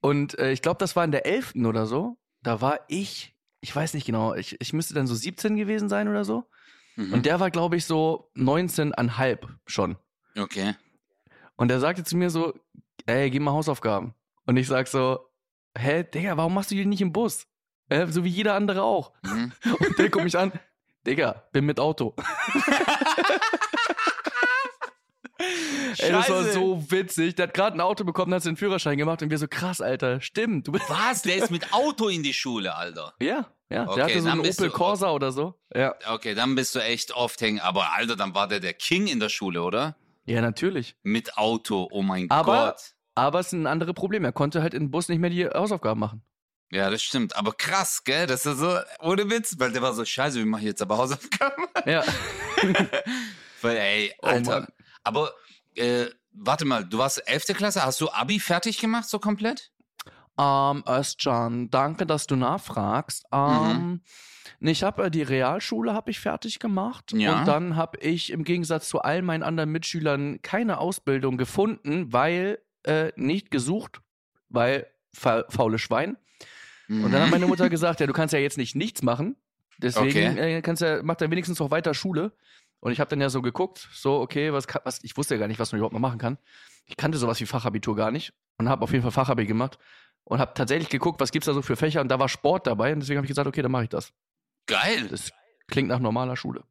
Und 0.00 0.38
äh, 0.38 0.52
ich 0.52 0.62
glaube, 0.62 0.78
das 0.78 0.96
war 0.96 1.04
in 1.04 1.10
der 1.12 1.26
11. 1.26 1.54
oder 1.66 1.84
so. 1.86 2.16
Da 2.42 2.62
war 2.62 2.80
ich, 2.88 3.36
ich 3.60 3.76
weiß 3.76 3.92
nicht 3.92 4.06
genau, 4.06 4.34
ich, 4.34 4.56
ich 4.58 4.72
müsste 4.72 4.94
dann 4.94 5.06
so 5.06 5.14
17 5.14 5.56
gewesen 5.56 5.90
sein 5.90 6.08
oder 6.08 6.24
so. 6.24 6.44
Mhm. 6.96 7.12
Und 7.12 7.26
der 7.26 7.38
war, 7.38 7.50
glaube 7.50 7.76
ich, 7.76 7.84
so 7.84 8.30
19,5 8.36 9.38
schon. 9.66 9.96
okay. 10.36 10.74
Und 11.56 11.68
der 11.68 11.78
sagte 11.78 12.04
zu 12.04 12.16
mir 12.16 12.30
so, 12.30 12.54
ey, 13.06 13.30
gib 13.30 13.42
mal 13.42 13.52
Hausaufgaben. 13.52 14.14
Und 14.46 14.56
ich 14.56 14.66
sag 14.66 14.88
so, 14.88 15.20
hä, 15.76 16.04
Digga, 16.04 16.36
warum 16.36 16.54
machst 16.54 16.70
du 16.70 16.74
die 16.74 16.84
nicht 16.86 17.00
im 17.02 17.12
Bus? 17.12 17.46
Äh, 17.88 18.06
so 18.08 18.24
wie 18.24 18.28
jeder 18.28 18.54
andere 18.54 18.82
auch. 18.82 19.12
Mhm. 19.22 19.52
Und 19.78 19.98
der 19.98 20.08
guckt 20.10 20.24
mich 20.24 20.36
an, 20.38 20.52
Digga, 21.06 21.44
bin 21.52 21.64
mit 21.66 21.78
Auto. 21.80 22.14
Ey, 25.98 26.10
das 26.12 26.30
war 26.30 26.44
so 26.44 26.90
witzig. 26.90 27.34
Der 27.34 27.48
hat 27.48 27.54
gerade 27.54 27.76
ein 27.76 27.80
Auto 27.80 28.04
bekommen, 28.04 28.32
hat 28.32 28.42
seinen 28.42 28.56
Führerschein 28.56 28.96
gemacht 28.96 29.22
und 29.22 29.30
wir 29.30 29.38
so 29.38 29.48
krass, 29.48 29.80
Alter. 29.80 30.20
Stimmt. 30.20 30.68
Du 30.68 30.72
bist 30.72 30.84
Was? 30.88 31.22
Der 31.22 31.36
ist 31.36 31.50
mit 31.50 31.72
Auto 31.72 32.08
in 32.08 32.22
die 32.22 32.32
Schule, 32.32 32.74
Alter. 32.74 33.14
ja, 33.20 33.46
ja. 33.68 33.84
Okay, 33.88 33.94
der 33.96 34.04
hatte 34.04 34.20
so 34.22 34.28
einen 34.28 34.40
Opel 34.40 34.68
du- 34.68 34.70
Corsa 34.70 35.10
oder 35.10 35.32
so. 35.32 35.58
Ja. 35.74 35.94
Okay, 36.08 36.34
dann 36.34 36.54
bist 36.54 36.74
du 36.74 36.78
echt 36.78 37.12
oft 37.14 37.40
hängen. 37.40 37.58
Aber 37.60 37.92
Alter, 37.92 38.16
dann 38.16 38.34
war 38.34 38.46
der 38.46 38.60
der 38.60 38.74
King 38.74 39.06
in 39.08 39.18
der 39.20 39.28
Schule, 39.30 39.62
oder? 39.62 39.96
Ja, 40.24 40.40
natürlich. 40.40 40.96
Mit 41.02 41.36
Auto, 41.36 41.88
oh 41.90 42.02
mein 42.02 42.30
Aber- 42.30 42.66
Gott. 42.72 42.94
Aber 43.14 43.40
es 43.40 43.48
ist 43.48 43.52
ein 43.52 43.66
anderes 43.66 43.92
Problem. 43.94 44.24
Er 44.24 44.32
konnte 44.32 44.62
halt 44.62 44.72
im 44.72 44.90
Bus 44.90 45.08
nicht 45.08 45.18
mehr 45.18 45.28
die 45.28 45.46
Hausaufgaben 45.46 46.00
machen. 46.00 46.22
Ja, 46.70 46.88
das 46.88 47.02
stimmt. 47.02 47.36
Aber 47.36 47.52
krass, 47.52 48.04
gell? 48.04 48.26
Das 48.26 48.46
ist 48.46 48.56
so, 48.58 48.78
ohne 49.00 49.28
Witz, 49.28 49.56
weil 49.58 49.70
der 49.72 49.82
war 49.82 49.92
so 49.92 50.04
scheiße, 50.06 50.38
wir 50.38 50.46
machen 50.46 50.64
jetzt 50.64 50.80
aber 50.80 50.96
Hausaufgaben. 50.96 51.66
Ja. 51.84 52.02
Weil, 53.60 53.76
ey, 53.76 54.14
Oh 54.22 54.26
Alter. 54.28 54.60
Mann. 54.60 54.68
aber, 55.04 55.32
äh, 55.74 56.06
warte 56.32 56.64
mal, 56.64 56.84
du 56.84 56.98
warst 56.98 57.26
11. 57.28 57.46
Klasse, 57.56 57.84
hast 57.84 58.00
du 58.00 58.10
Abi 58.10 58.40
fertig 58.40 58.78
gemacht, 58.78 59.08
so 59.08 59.18
komplett? 59.18 59.70
Ähm, 60.38 60.82
Özcan, 60.88 61.68
danke, 61.70 62.06
dass 62.06 62.26
du 62.26 62.36
nachfragst. 62.36 63.24
Ähm, 63.32 64.00
nee, 64.02 64.10
Ich 64.60 64.82
habe 64.82 65.04
äh, 65.04 65.10
die 65.10 65.22
Realschule 65.22 65.92
habe 65.94 66.10
ich 66.10 66.20
fertig 66.20 66.58
gemacht 66.58 67.12
Ja. 67.12 67.40
und 67.40 67.48
dann 67.48 67.76
habe 67.76 67.98
ich 67.98 68.30
im 68.30 68.44
Gegensatz 68.44 68.88
zu 68.88 69.00
all 69.00 69.22
meinen 69.22 69.42
anderen 69.42 69.70
Mitschülern 69.70 70.40
keine 70.42 70.78
Ausbildung 70.78 71.36
gefunden, 71.36 72.12
weil 72.12 72.58
äh, 72.84 73.12
nicht 73.16 73.50
gesucht, 73.50 74.00
weil 74.48 74.86
fa 75.14 75.44
faule 75.48 75.78
Schwein. 75.78 76.16
Und 76.88 77.12
dann 77.12 77.22
hat 77.22 77.30
meine 77.30 77.46
Mutter 77.46 77.68
gesagt, 77.70 78.00
ja, 78.00 78.06
du 78.06 78.12
kannst 78.12 78.34
ja 78.34 78.40
jetzt 78.40 78.58
nicht 78.58 78.74
nichts 78.74 79.02
machen, 79.02 79.36
deswegen 79.78 80.32
Okay. 80.32 80.56
äh, 80.58 80.62
kannst 80.62 80.82
ja 80.82 81.02
mach 81.02 81.14
dann 81.16 81.30
wenigstens 81.30 81.58
noch 81.58 81.70
weiter 81.70 81.94
Schule. 81.94 82.32
Und 82.80 82.90
ich 82.90 82.98
habe 82.98 83.08
dann 83.10 83.20
ja 83.20 83.30
so 83.30 83.42
geguckt, 83.42 83.88
so 83.92 84.20
okay, 84.20 84.52
was, 84.52 84.66
was 84.84 85.04
ich 85.04 85.16
wusste 85.16 85.34
ja 85.36 85.38
gar 85.38 85.46
nicht, 85.46 85.60
was 85.60 85.70
man 85.70 85.78
überhaupt 85.78 85.92
noch 85.94 86.00
machen 86.00 86.18
kann. 86.18 86.36
Ich 86.86 86.96
kannte 86.96 87.16
sowas 87.16 87.40
wie 87.40 87.46
Fachabitur 87.46 87.94
gar 87.94 88.10
nicht 88.10 88.32
und 88.58 88.68
habe 88.68 88.82
auf 88.82 88.90
jeden 88.90 89.02
Fall 89.02 89.12
Fachabi 89.12 89.46
gemacht 89.46 89.78
und 90.24 90.40
habe 90.40 90.52
tatsächlich 90.54 90.88
geguckt, 90.88 91.20
was 91.20 91.30
gibt's 91.30 91.46
da 91.46 91.54
so 91.54 91.62
für 91.62 91.76
Fächer 91.76 92.00
und 92.00 92.08
da 92.08 92.18
war 92.18 92.28
Sport 92.28 92.66
dabei 92.66 92.92
und 92.92 92.98
deswegen 93.00 93.18
habe 93.18 93.24
ich 93.26 93.30
gesagt, 93.30 93.46
okay, 93.46 93.62
dann 93.62 93.70
mache 93.70 93.84
ich 93.84 93.88
das. 93.88 94.12
Geil. 94.66 95.08
Das 95.08 95.30
klingt 95.68 95.88
nach 95.88 95.98
normaler 96.00 96.36
Schule. 96.36 96.64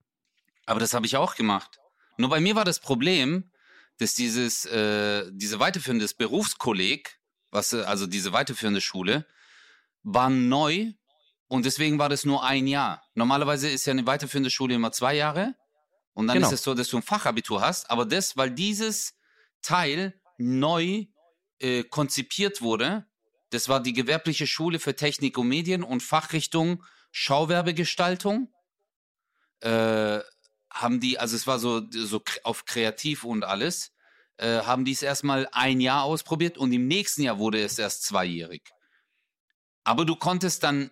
Aber 0.65 0.79
das 0.79 0.93
habe 0.93 1.05
ich 1.05 1.17
auch 1.17 1.35
gemacht. 1.35 1.79
Nur 2.17 2.29
bei 2.29 2.39
mir 2.39 2.55
war 2.55 2.65
das 2.65 2.79
Problem, 2.79 3.51
dass 3.97 4.13
dieses, 4.13 4.65
äh, 4.65 5.29
diese 5.31 5.59
weiterführende 5.59 6.07
Berufskolleg, 6.17 7.19
was, 7.51 7.73
äh, 7.73 7.81
also 7.83 8.07
diese 8.07 8.33
weiterführende 8.33 8.81
Schule, 8.81 9.25
war 10.03 10.29
neu 10.29 10.93
und 11.47 11.65
deswegen 11.65 11.99
war 11.99 12.09
das 12.09 12.25
nur 12.25 12.43
ein 12.43 12.67
Jahr. 12.67 13.03
Normalerweise 13.13 13.69
ist 13.69 13.85
ja 13.85 13.91
eine 13.91 14.05
weiterführende 14.07 14.49
Schule 14.49 14.75
immer 14.75 14.91
zwei 14.91 15.15
Jahre 15.15 15.55
und 16.13 16.27
dann 16.27 16.37
Genau. 16.37 16.47
ist 16.47 16.53
es 16.53 16.63
so, 16.63 16.73
dass 16.73 16.87
du 16.87 16.97
ein 16.97 17.03
Fachabitur 17.03 17.61
hast, 17.61 17.89
aber 17.91 18.05
das, 18.05 18.37
weil 18.37 18.51
dieses 18.51 19.15
Teil 19.61 20.19
neu 20.37 21.05
äh, 21.59 21.83
konzipiert 21.83 22.61
wurde, 22.61 23.05
das 23.51 23.69
war 23.69 23.81
die 23.81 23.93
gewerbliche 23.93 24.47
Schule 24.47 24.79
für 24.79 24.95
Technik 24.95 25.37
und 25.37 25.47
Medien 25.47 25.83
und 25.83 26.01
Fachrichtung 26.01 26.83
Schauwerbegestaltung 27.11 28.53
äh, 29.61 30.19
haben 30.69 30.99
die, 30.99 31.19
also 31.19 31.35
es 31.35 31.47
war 31.47 31.59
so, 31.59 31.81
so 31.91 32.21
auf 32.43 32.65
kreativ 32.65 33.23
und 33.23 33.43
alles, 33.43 33.91
äh, 34.37 34.61
haben 34.61 34.85
die 34.85 34.93
es 34.93 35.01
erstmal 35.01 35.47
ein 35.51 35.81
Jahr 35.81 36.03
ausprobiert 36.03 36.57
und 36.57 36.71
im 36.71 36.87
nächsten 36.87 37.23
Jahr 37.23 37.37
wurde 37.37 37.61
es 37.61 37.77
erst 37.77 38.03
zweijährig. 38.03 38.63
Aber 39.83 40.05
du 40.05 40.15
konntest 40.15 40.63
dann, 40.63 40.91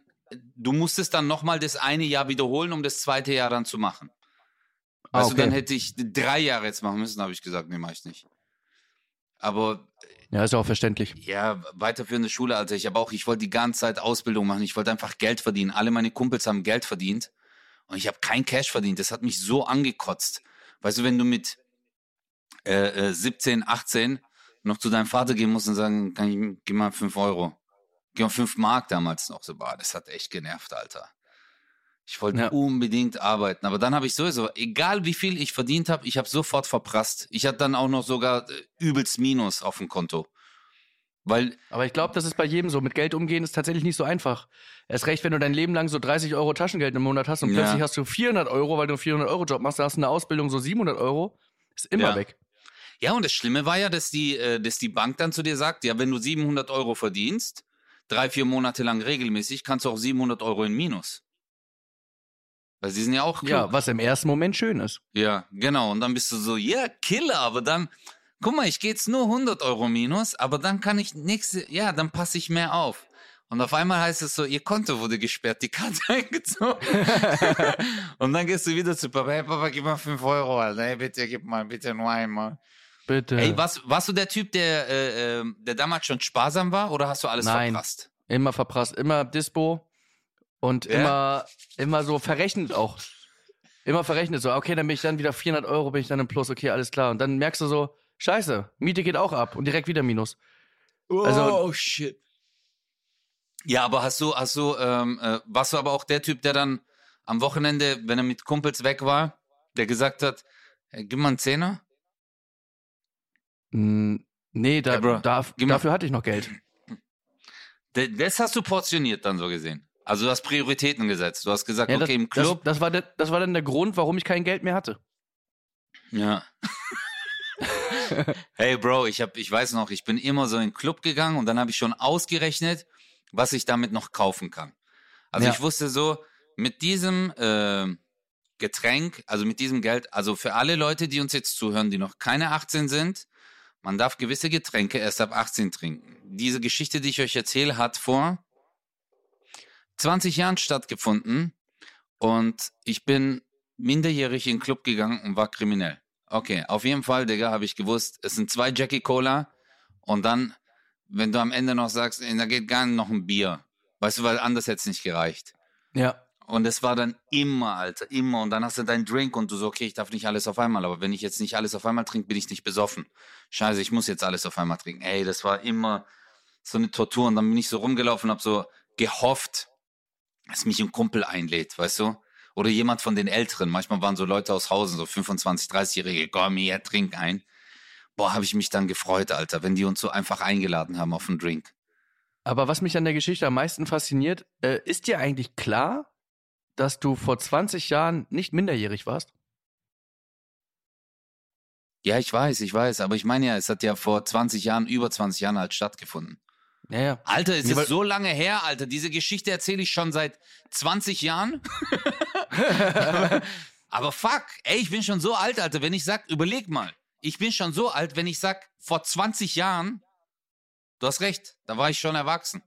du 0.56 0.72
musstest 0.72 1.14
dann 1.14 1.28
nochmal 1.28 1.60
das 1.60 1.76
eine 1.76 2.04
Jahr 2.04 2.28
wiederholen, 2.28 2.74
um 2.74 2.84
das 2.84 3.02
zweite 3.02 3.34
Jahr 3.34 3.50
dann 3.50 3.66
zu 3.66 3.78
machen. 3.78 4.12
Ah, 5.12 5.20
Also 5.20 5.32
okay. 5.32 5.42
dann 5.42 5.52
hätte 5.52 5.74
ich 5.74 5.94
drei 5.96 6.40
Jahre 6.40 6.66
jetzt 6.66 6.84
machen 6.84 7.00
müssen, 7.00 7.22
habe 7.22 7.32
ich 7.32 7.42
gesagt, 7.42 7.70
nee, 7.70 7.78
mach 7.78 7.92
ich 7.92 8.06
nicht. 8.06 8.28
Aber 9.38 9.88
Ja, 10.32 10.44
ist 10.44 10.54
auch 10.54 10.66
verständlich. 10.66 11.16
ja, 11.26 11.62
weiterführende 11.74 12.30
Schule, 12.30 12.56
Alter. 12.56 12.76
Ich 12.76 12.86
habe 12.86 13.00
auch, 13.00 13.12
ich 13.12 13.26
wollte 13.26 13.40
die 13.40 13.50
ganze 13.50 13.82
Zeit 13.82 14.00
Ausbildung 14.00 14.46
machen. 14.46 14.62
Ich 14.62 14.76
wollte 14.76 14.92
einfach 14.92 15.18
Geld 15.18 15.42
verdienen. 15.42 15.72
Alle 15.72 15.90
meine 15.90 16.12
Kumpels 16.12 16.46
haben 16.46 16.64
Geld 16.64 16.86
verdient. 16.86 17.32
Und 17.88 17.98
ich 17.98 18.08
habe 18.08 18.20
kein 18.22 18.46
Cash 18.46 18.70
verdient. 18.72 19.00
Das 19.00 19.12
hat 19.12 19.24
mich 19.24 19.42
so 19.42 19.66
angekotzt. 19.66 20.44
Weißt 20.82 21.00
du, 21.00 21.04
wenn 21.04 21.18
du 21.18 21.26
mit 21.26 21.58
äh, 22.66 23.08
äh, 23.10 23.14
17, 23.14 23.68
18 23.68 24.20
noch 24.62 24.78
zu 24.78 24.92
deinem 24.92 25.08
Vater 25.08 25.34
gehen 25.34 25.52
musst 25.52 25.68
und 25.68 25.76
sagen, 25.76 26.14
kann 26.14 26.30
ich, 26.30 26.58
gib 26.66 26.76
mal 26.76 26.92
5 26.92 27.16
Euro. 27.18 27.58
Gib 28.14 28.26
mal 28.26 28.30
5 28.30 28.58
Mark 28.58 28.88
damals 28.90 29.30
noch. 29.30 29.42
So, 29.42 29.56
boah, 29.56 29.76
das 29.78 29.96
hat 29.96 30.08
echt 30.10 30.30
genervt, 30.30 30.74
Alter. 30.74 31.10
Ich 32.10 32.20
wollte 32.24 32.40
Ja. 32.40 32.48
unbedingt 32.48 33.22
arbeiten. 33.22 33.68
Aber 33.68 33.78
dann 33.78 33.94
habe 33.94 34.08
ich 34.08 34.16
sowieso, 34.16 34.50
egal 34.56 35.06
wie 35.06 35.14
viel 35.14 35.40
ich 35.40 35.54
verdient 35.54 35.90
habe, 35.90 36.08
ich 36.08 36.18
habe 36.18 36.28
sofort 36.28 36.66
verprasst. 36.66 37.28
Ich 37.30 37.46
hatte 37.46 37.60
dann 37.60 37.76
auch 37.76 37.88
noch 37.88 38.04
sogar 38.04 38.50
äh, 38.50 38.54
übelst 38.80 39.20
Minus 39.20 39.62
auf 39.62 39.78
dem 39.78 39.88
Konto. 39.88 40.26
Weil 41.24 41.56
Aber 41.70 41.86
ich 41.86 41.94
glaube, 41.94 42.16
das 42.16 42.26
ist 42.26 42.36
bei 42.36 42.46
jedem 42.46 42.72
so. 42.72 42.82
Mit 42.82 42.96
Geld 42.96 43.14
umgehen 43.14 43.44
ist 43.44 43.54
tatsächlich 43.54 43.84
nicht 43.84 43.96
so 43.96 44.04
einfach. 44.04 44.48
Erst 44.88 45.06
recht, 45.06 45.24
wenn 45.24 45.34
du 45.34 45.40
dein 45.40 45.54
Leben 45.54 45.76
lang 45.76 45.88
so 45.88 46.00
30 46.00 46.34
Euro 46.34 46.52
Taschengeld 46.54 46.96
im 46.96 47.04
Monat 47.04 47.28
hast 47.28 47.44
und 47.44 47.50
Ja. 47.54 47.58
plötzlich 47.62 47.82
hast 47.82 47.96
du 47.96 48.06
400 48.06 48.48
Euro, 48.48 48.80
weil 48.80 48.88
du 48.88 48.94
einen 48.94 48.98
400 49.00 49.30
Euro 49.30 49.46
Job 49.46 49.62
machst, 49.62 49.78
da 49.78 49.84
hast 49.84 49.96
du 49.98 50.00
eine 50.00 50.10
Ausbildung 50.10 50.50
so 50.50 50.58
700 50.58 50.98
Euro, 50.98 51.38
ist 51.76 51.86
immer 51.88 52.10
Ja. 52.10 52.16
weg. 52.16 52.38
Ja, 53.02 53.14
und 53.14 53.24
das 53.24 53.32
Schlimme 53.34 53.66
war 53.66 53.78
ja, 53.78 53.90
dass 53.90 54.10
die, 54.10 54.36
äh, 54.36 54.60
dass 54.60 54.80
die 54.80 54.90
Bank 54.90 55.18
dann 55.18 55.32
zu 55.32 55.44
dir 55.44 55.56
sagt, 55.58 55.84
ja, 55.84 56.00
wenn 56.00 56.10
du 56.10 56.18
700 56.18 56.72
Euro 56.72 56.96
verdienst, 56.96 57.66
drei, 58.08 58.32
vier 58.32 58.46
Monate 58.46 58.82
lang 58.82 59.04
regelmäßig, 59.04 59.64
kannst 59.64 59.86
du 59.86 59.92
auch 59.92 59.98
700 59.98 60.42
Euro 60.42 60.64
in 60.64 60.74
Minus. 60.74 61.22
Weil 62.82 62.92
sie 62.92 63.04
sind 63.04 63.14
ja 63.14 63.24
auch 63.24 63.40
klug. 63.40 63.50
Ja, 63.50 63.72
was 63.72 63.88
im 63.88 64.00
ersten 64.00 64.28
Moment 64.28 64.56
schön 64.56 64.80
ist. 64.80 65.02
Ja, 65.14 65.46
genau. 65.52 65.92
Und 65.92 66.00
dann 66.00 66.14
bist 66.14 66.32
du 66.32 66.38
so, 66.38 66.56
ja, 66.56 66.88
Killer, 66.88 67.40
aber 67.40 67.62
dann, 67.62 67.90
guck 68.42 68.56
mal, 68.56 68.68
ich 68.68 68.80
gehe 68.80 68.92
jetzt 68.92 69.08
nur 69.08 69.24
100 69.24 69.62
Euro 69.62 69.90
Minus, 69.90 70.36
aber 70.36 70.60
dann 70.60 70.80
kann 70.80 70.98
ich 70.98 71.14
nächste, 71.14 71.70
ja, 71.72 71.92
dann 71.92 72.10
passe 72.12 72.38
ich 72.38 72.50
mehr 72.50 72.74
auf. 72.74 73.06
Und 73.50 73.60
auf 73.62 73.74
einmal 73.74 74.00
heißt 74.00 74.22
es 74.22 74.36
so, 74.36 74.46
ihr 74.46 74.60
Konto 74.60 75.00
wurde 75.00 75.18
gesperrt, 75.18 75.62
die 75.62 75.70
Karte 75.70 76.00
eingezogen. 76.08 76.78
und 78.20 78.32
dann 78.32 78.46
gehst 78.46 78.68
du 78.68 78.72
wieder 78.72 78.96
zu 78.96 79.10
Papa, 79.10 79.32
hey 79.32 79.44
Papa, 79.44 79.70
gib 79.70 79.84
mal 79.84 79.98
5 79.98 80.24
Euro, 80.24 80.60
Alter. 80.60 80.84
Hey, 80.84 80.96
bitte, 80.96 81.28
gib 81.28 81.44
mal, 81.44 81.66
bitte 81.66 81.94
nur 81.94 82.10
einmal. 82.10 82.60
Bitte. 83.08 83.38
Ey, 83.38 83.58
warst, 83.58 83.82
warst 83.86 84.08
du 84.08 84.14
der 84.14 84.28
Typ, 84.28 84.52
der, 84.52 84.88
äh, 84.88 85.40
äh, 85.40 85.44
der 85.62 85.74
damals 85.74 86.06
schon 86.06 86.22
sparsam 86.22 86.72
war 86.72 86.92
oder 86.92 87.08
hast 87.08 87.24
du 87.24 87.28
alles 87.28 87.46
Nein. 87.46 87.74
verprasst? 87.74 88.12
Immer 88.28 88.54
verprasst, 88.54 88.96
immer 88.96 89.26
Dispo 89.26 89.89
und 90.60 90.86
Ja? 90.86 90.92
immer, 91.00 91.46
immer 91.78 92.04
so 92.04 92.20
verrechnet 92.20 92.74
auch. 92.74 92.98
Immer 93.86 94.04
verrechnet 94.04 94.42
so, 94.42 94.54
okay, 94.54 94.76
dann 94.76 94.86
bin 94.88 94.94
ich 94.94 95.02
dann 95.02 95.18
wieder 95.18 95.34
400 95.34 95.66
Euro, 95.70 95.92
bin 95.92 96.02
ich 96.02 96.08
dann 96.08 96.20
im 96.20 96.28
Plus, 96.28 96.50
okay, 96.50 96.70
alles 96.70 96.92
klar. 96.92 97.12
Und 97.12 97.20
dann 97.20 97.38
merkst 97.38 97.62
du 97.62 97.68
so, 97.68 97.96
scheiße, 98.18 98.70
Miete 98.78 99.04
geht 99.04 99.16
auch 99.16 99.34
ab 99.34 99.56
und 99.56 99.66
direkt 99.66 99.88
wieder 99.88 100.04
Minus. 100.04 100.38
Also- 101.10 101.64
oh 101.64 101.74
shit. 101.74 102.20
Ja, 103.66 103.84
aber 103.84 104.04
hast 104.04 104.22
du, 104.22 104.34
hast 104.36 104.56
du, 104.56 104.76
ähm, 104.78 105.20
äh, 105.22 105.40
warst 105.46 105.74
du 105.74 105.78
aber 105.78 105.92
auch 105.92 106.04
der 106.06 106.22
Typ, 106.22 106.42
der 106.44 106.54
dann 106.54 106.80
am 107.26 107.42
Wochenende, 107.42 108.00
wenn 108.06 108.18
er 108.18 108.24
mit 108.24 108.46
Kumpels 108.46 108.84
weg 108.84 109.02
war, 109.02 109.38
der 109.76 109.86
gesagt 109.86 110.24
hat, 110.24 110.44
hey, 110.90 111.06
gib 111.06 111.20
mal 111.20 111.28
einen 111.30 111.38
Zehner? 111.40 111.82
Nee, 113.72 114.82
da, 114.82 114.96
Ey, 114.96 115.02
Bro, 115.02 115.20
da, 115.20 115.46
gib 115.58 115.68
mal- 115.68 115.76
dafür 115.76 115.92
hatte 115.92 116.06
ich 116.06 116.12
noch 116.12 116.24
Geld. 116.24 116.50
Das 117.94 118.40
hast 118.40 118.56
du 118.56 118.62
portioniert 118.62 119.26
dann 119.26 119.40
so 119.40 119.48
gesehen. 119.50 119.89
Also 120.10 120.26
du 120.26 120.32
hast 120.32 120.42
Prioritäten 120.42 121.08
gesetzt. 121.08 121.46
Du 121.46 121.52
hast 121.52 121.66
gesagt, 121.66 121.92
Ja, 121.92 121.98
okay, 121.98 122.06
das, 122.08 122.16
im 122.16 122.30
Club. 122.32 122.64
Das, 122.64 122.78
das, 122.78 122.82
war 122.82 122.90
der, 122.90 123.04
das 123.18 123.30
war 123.30 123.40
dann 123.40 123.54
der 123.54 123.62
Grund, 123.62 123.96
warum 123.96 124.18
ich 124.18 124.24
kein 124.24 124.44
Geld 124.44 124.64
mehr 124.64 124.74
hatte. 124.74 125.00
Ja. 126.10 126.44
hey 128.56 128.76
Bro, 128.78 129.06
ich 129.06 129.22
hab, 129.22 129.38
ich 129.38 129.52
weiß 129.52 129.74
noch, 129.74 129.92
ich 129.92 130.04
bin 130.06 130.18
immer 130.18 130.48
so 130.48 130.56
in 130.56 130.64
den 130.64 130.74
Club 130.74 131.04
gegangen 131.04 131.38
und 131.38 131.46
dann 131.46 131.60
habe 131.60 131.70
ich 131.70 131.78
schon 131.78 131.94
ausgerechnet, 131.94 132.88
was 133.32 133.54
ich 133.54 133.66
damit 133.66 133.92
noch 133.92 134.12
kaufen 134.12 134.50
kann. 134.50 134.74
Also 135.30 135.46
Ja. 135.46 135.54
ich 135.54 135.62
wusste 135.62 135.90
so, 135.90 136.18
mit 136.56 136.82
diesem 136.82 137.32
äh, 137.38 137.96
Getränk, 138.58 139.24
also 139.28 139.46
mit 139.46 139.60
diesem 139.60 139.84
Geld, 139.84 140.12
also 140.12 140.36
für 140.36 140.56
alle 140.56 140.76
Leute, 140.76 141.08
die 141.08 141.22
uns 141.22 141.34
jetzt 141.34 141.56
zuhören, 141.56 141.92
die 141.92 142.00
noch 142.00 142.18
keine 142.18 142.50
18 142.50 142.90
sind, 142.90 143.28
man 143.84 144.00
darf 144.00 144.18
gewisse 144.18 144.50
Getränke 144.50 144.98
erst 144.98 145.22
ab 145.22 145.34
18 145.34 145.72
trinken. 145.72 146.18
Diese 146.24 146.60
Geschichte, 146.60 147.00
die 147.00 147.10
ich 147.10 147.22
euch 147.22 147.36
erzähle, 147.36 147.78
hat 147.78 147.96
vor 147.96 148.44
20 150.00 150.38
Jahren 150.38 150.58
stattgefunden 150.58 151.54
und 152.18 152.70
ich 152.84 153.06
bin 153.06 153.42
minderjährig 153.78 154.48
in 154.48 154.56
den 154.56 154.60
Club 154.62 154.84
gegangen 154.84 155.22
und 155.22 155.36
war 155.36 155.50
kriminell. 155.50 156.02
Okay, 156.28 156.64
auf 156.68 156.84
jeden 156.84 157.04
Fall, 157.04 157.26
Digga, 157.26 157.52
habe 157.52 157.66
ich 157.66 157.76
gewusst, 157.76 158.20
es 158.24 158.36
sind 158.36 158.52
zwei 158.52 158.72
Jackie 158.72 159.02
Cola 159.02 159.52
und 160.02 160.24
dann, 160.24 160.56
wenn 161.08 161.32
du 161.32 161.40
am 161.40 161.52
Ende 161.52 161.76
noch 161.76 161.90
sagst, 161.90 162.22
da 162.22 162.46
geht 162.46 162.68
gar 162.68 162.86
nicht 162.86 162.96
noch 162.96 163.10
ein 163.10 163.26
Bier. 163.26 163.64
Weißt 164.00 164.20
du, 164.20 164.24
weil 164.24 164.40
anders 164.40 164.68
hätte 164.68 164.80
es 164.80 164.86
nicht 164.86 165.04
gereicht. 165.04 165.54
Ja. 165.94 166.22
Und 166.48 166.66
es 166.66 166.82
war 166.82 166.96
dann 166.96 167.16
immer, 167.30 167.76
Alter, 167.76 168.10
immer. 168.10 168.42
Und 168.42 168.50
dann 168.50 168.66
hast 168.66 168.78
du 168.78 168.84
deinen 168.84 169.06
Drink 169.06 169.36
und 169.36 169.52
du 169.52 169.56
so, 169.56 169.68
okay, 169.68 169.86
ich 169.86 169.94
darf 169.94 170.12
nicht 170.12 170.26
alles 170.26 170.48
auf 170.48 170.58
einmal. 170.58 170.84
Aber 170.84 171.00
wenn 171.00 171.14
ich 171.14 171.22
jetzt 171.22 171.40
nicht 171.40 171.56
alles 171.56 171.76
auf 171.76 171.86
einmal 171.86 172.06
trinke, 172.06 172.28
bin 172.28 172.38
ich 172.38 172.50
nicht 172.50 172.64
besoffen. 172.64 173.06
Scheiße, 173.52 173.80
ich 173.82 173.92
muss 173.92 174.08
jetzt 174.08 174.24
alles 174.24 174.48
auf 174.48 174.58
einmal 174.58 174.78
trinken. 174.78 175.04
Ey, 175.04 175.24
das 175.24 175.44
war 175.44 175.62
immer 175.62 176.06
so 176.64 176.80
eine 176.80 176.90
Tortur. 176.90 177.28
Und 177.28 177.36
dann 177.36 177.48
bin 177.48 177.58
ich 177.58 177.70
so 177.70 177.78
rumgelaufen 177.78 178.30
und 178.30 178.36
hab 178.36 178.42
so 178.42 178.66
gehofft, 178.98 179.69
dass 180.50 180.66
mich 180.66 180.80
ein 180.80 180.92
Kumpel 180.92 181.24
einlädt, 181.24 181.78
weißt 181.78 182.00
du? 182.00 182.16
Oder 182.56 182.70
jemand 182.70 183.02
von 183.02 183.16
den 183.16 183.28
Älteren. 183.28 183.70
Manchmal 183.70 184.02
waren 184.02 184.16
so 184.16 184.26
Leute 184.26 184.54
aus 184.54 184.70
Hausen, 184.70 184.98
so 184.98 185.06
25, 185.06 185.70
30-Jährige, 185.70 186.28
komm 186.30 186.58
hier, 186.58 186.82
trink 186.84 187.18
ein. 187.18 187.44
boah, 188.16 188.34
habe 188.34 188.44
ich 188.44 188.54
mich 188.54 188.70
dann 188.70 188.88
gefreut, 188.88 189.32
Alter, 189.32 189.64
wenn 189.64 189.76
die 189.76 189.86
uns 189.86 190.02
so 190.02 190.10
einfach 190.10 190.42
eingeladen 190.42 191.00
haben 191.00 191.14
auf 191.14 191.30
einen 191.30 191.40
Drink. 191.40 191.74
Aber 192.44 192.68
was 192.68 192.82
mich 192.82 192.98
an 192.98 193.06
der 193.06 193.14
Geschichte 193.14 193.48
am 193.48 193.54
meisten 193.54 193.86
fasziniert, 193.86 194.46
äh, 194.62 194.80
ist 194.84 195.08
dir 195.08 195.20
eigentlich 195.20 195.56
klar, 195.56 196.12
dass 196.76 197.00
du 197.00 197.16
vor 197.16 197.38
20 197.38 197.90
Jahren 197.90 198.26
nicht 198.30 198.54
minderjährig 198.54 199.06
warst? 199.06 199.34
Ja, 202.06 202.18
ich 202.18 202.32
weiß, 202.32 202.62
ich 202.62 202.74
weiß, 202.74 203.02
aber 203.02 203.16
ich 203.16 203.26
meine 203.26 203.48
ja, 203.48 203.58
es 203.58 203.68
hat 203.68 203.84
ja 203.84 203.96
vor 203.96 204.24
20 204.24 204.64
Jahren, 204.64 204.88
über 204.88 205.12
20 205.12 205.42
Jahren 205.42 205.60
halt 205.60 205.74
stattgefunden. 205.74 206.40
Ja, 206.90 207.00
ja. 207.00 207.22
Alter, 207.24 207.56
es 207.56 207.66
Nee, 207.66 207.80
ist 207.80 207.88
so 207.88 208.02
lange 208.04 208.30
her, 208.30 208.64
Alter. 208.64 208.86
Diese 208.88 209.10
Geschichte 209.10 209.52
erzähle 209.52 209.84
ich 209.84 209.92
schon 209.92 210.12
seit 210.12 210.40
20 210.72 211.22
Jahren. 211.22 211.62
Aber 213.90 214.12
fuck, 214.12 214.44
ey, 214.64 214.78
ich 214.78 214.90
bin 214.90 215.04
schon 215.04 215.20
so 215.20 215.36
alt, 215.36 215.60
Alter. 215.60 215.82
Wenn 215.82 215.94
ich 215.94 216.04
sag, 216.04 216.30
überleg 216.30 216.68
mal, 216.68 216.92
ich 217.22 217.38
bin 217.38 217.52
schon 217.52 217.74
so 217.74 217.90
alt, 217.90 218.16
wenn 218.16 218.28
ich 218.28 218.40
sag, 218.40 218.70
vor 218.80 219.04
20 219.04 219.56
Jahren, 219.56 220.02
du 221.00 221.08
hast 221.08 221.22
recht, 221.22 221.56
da 221.66 221.78
war 221.78 221.90
ich 221.90 222.00
schon 222.00 222.16
erwachsen. 222.16 222.64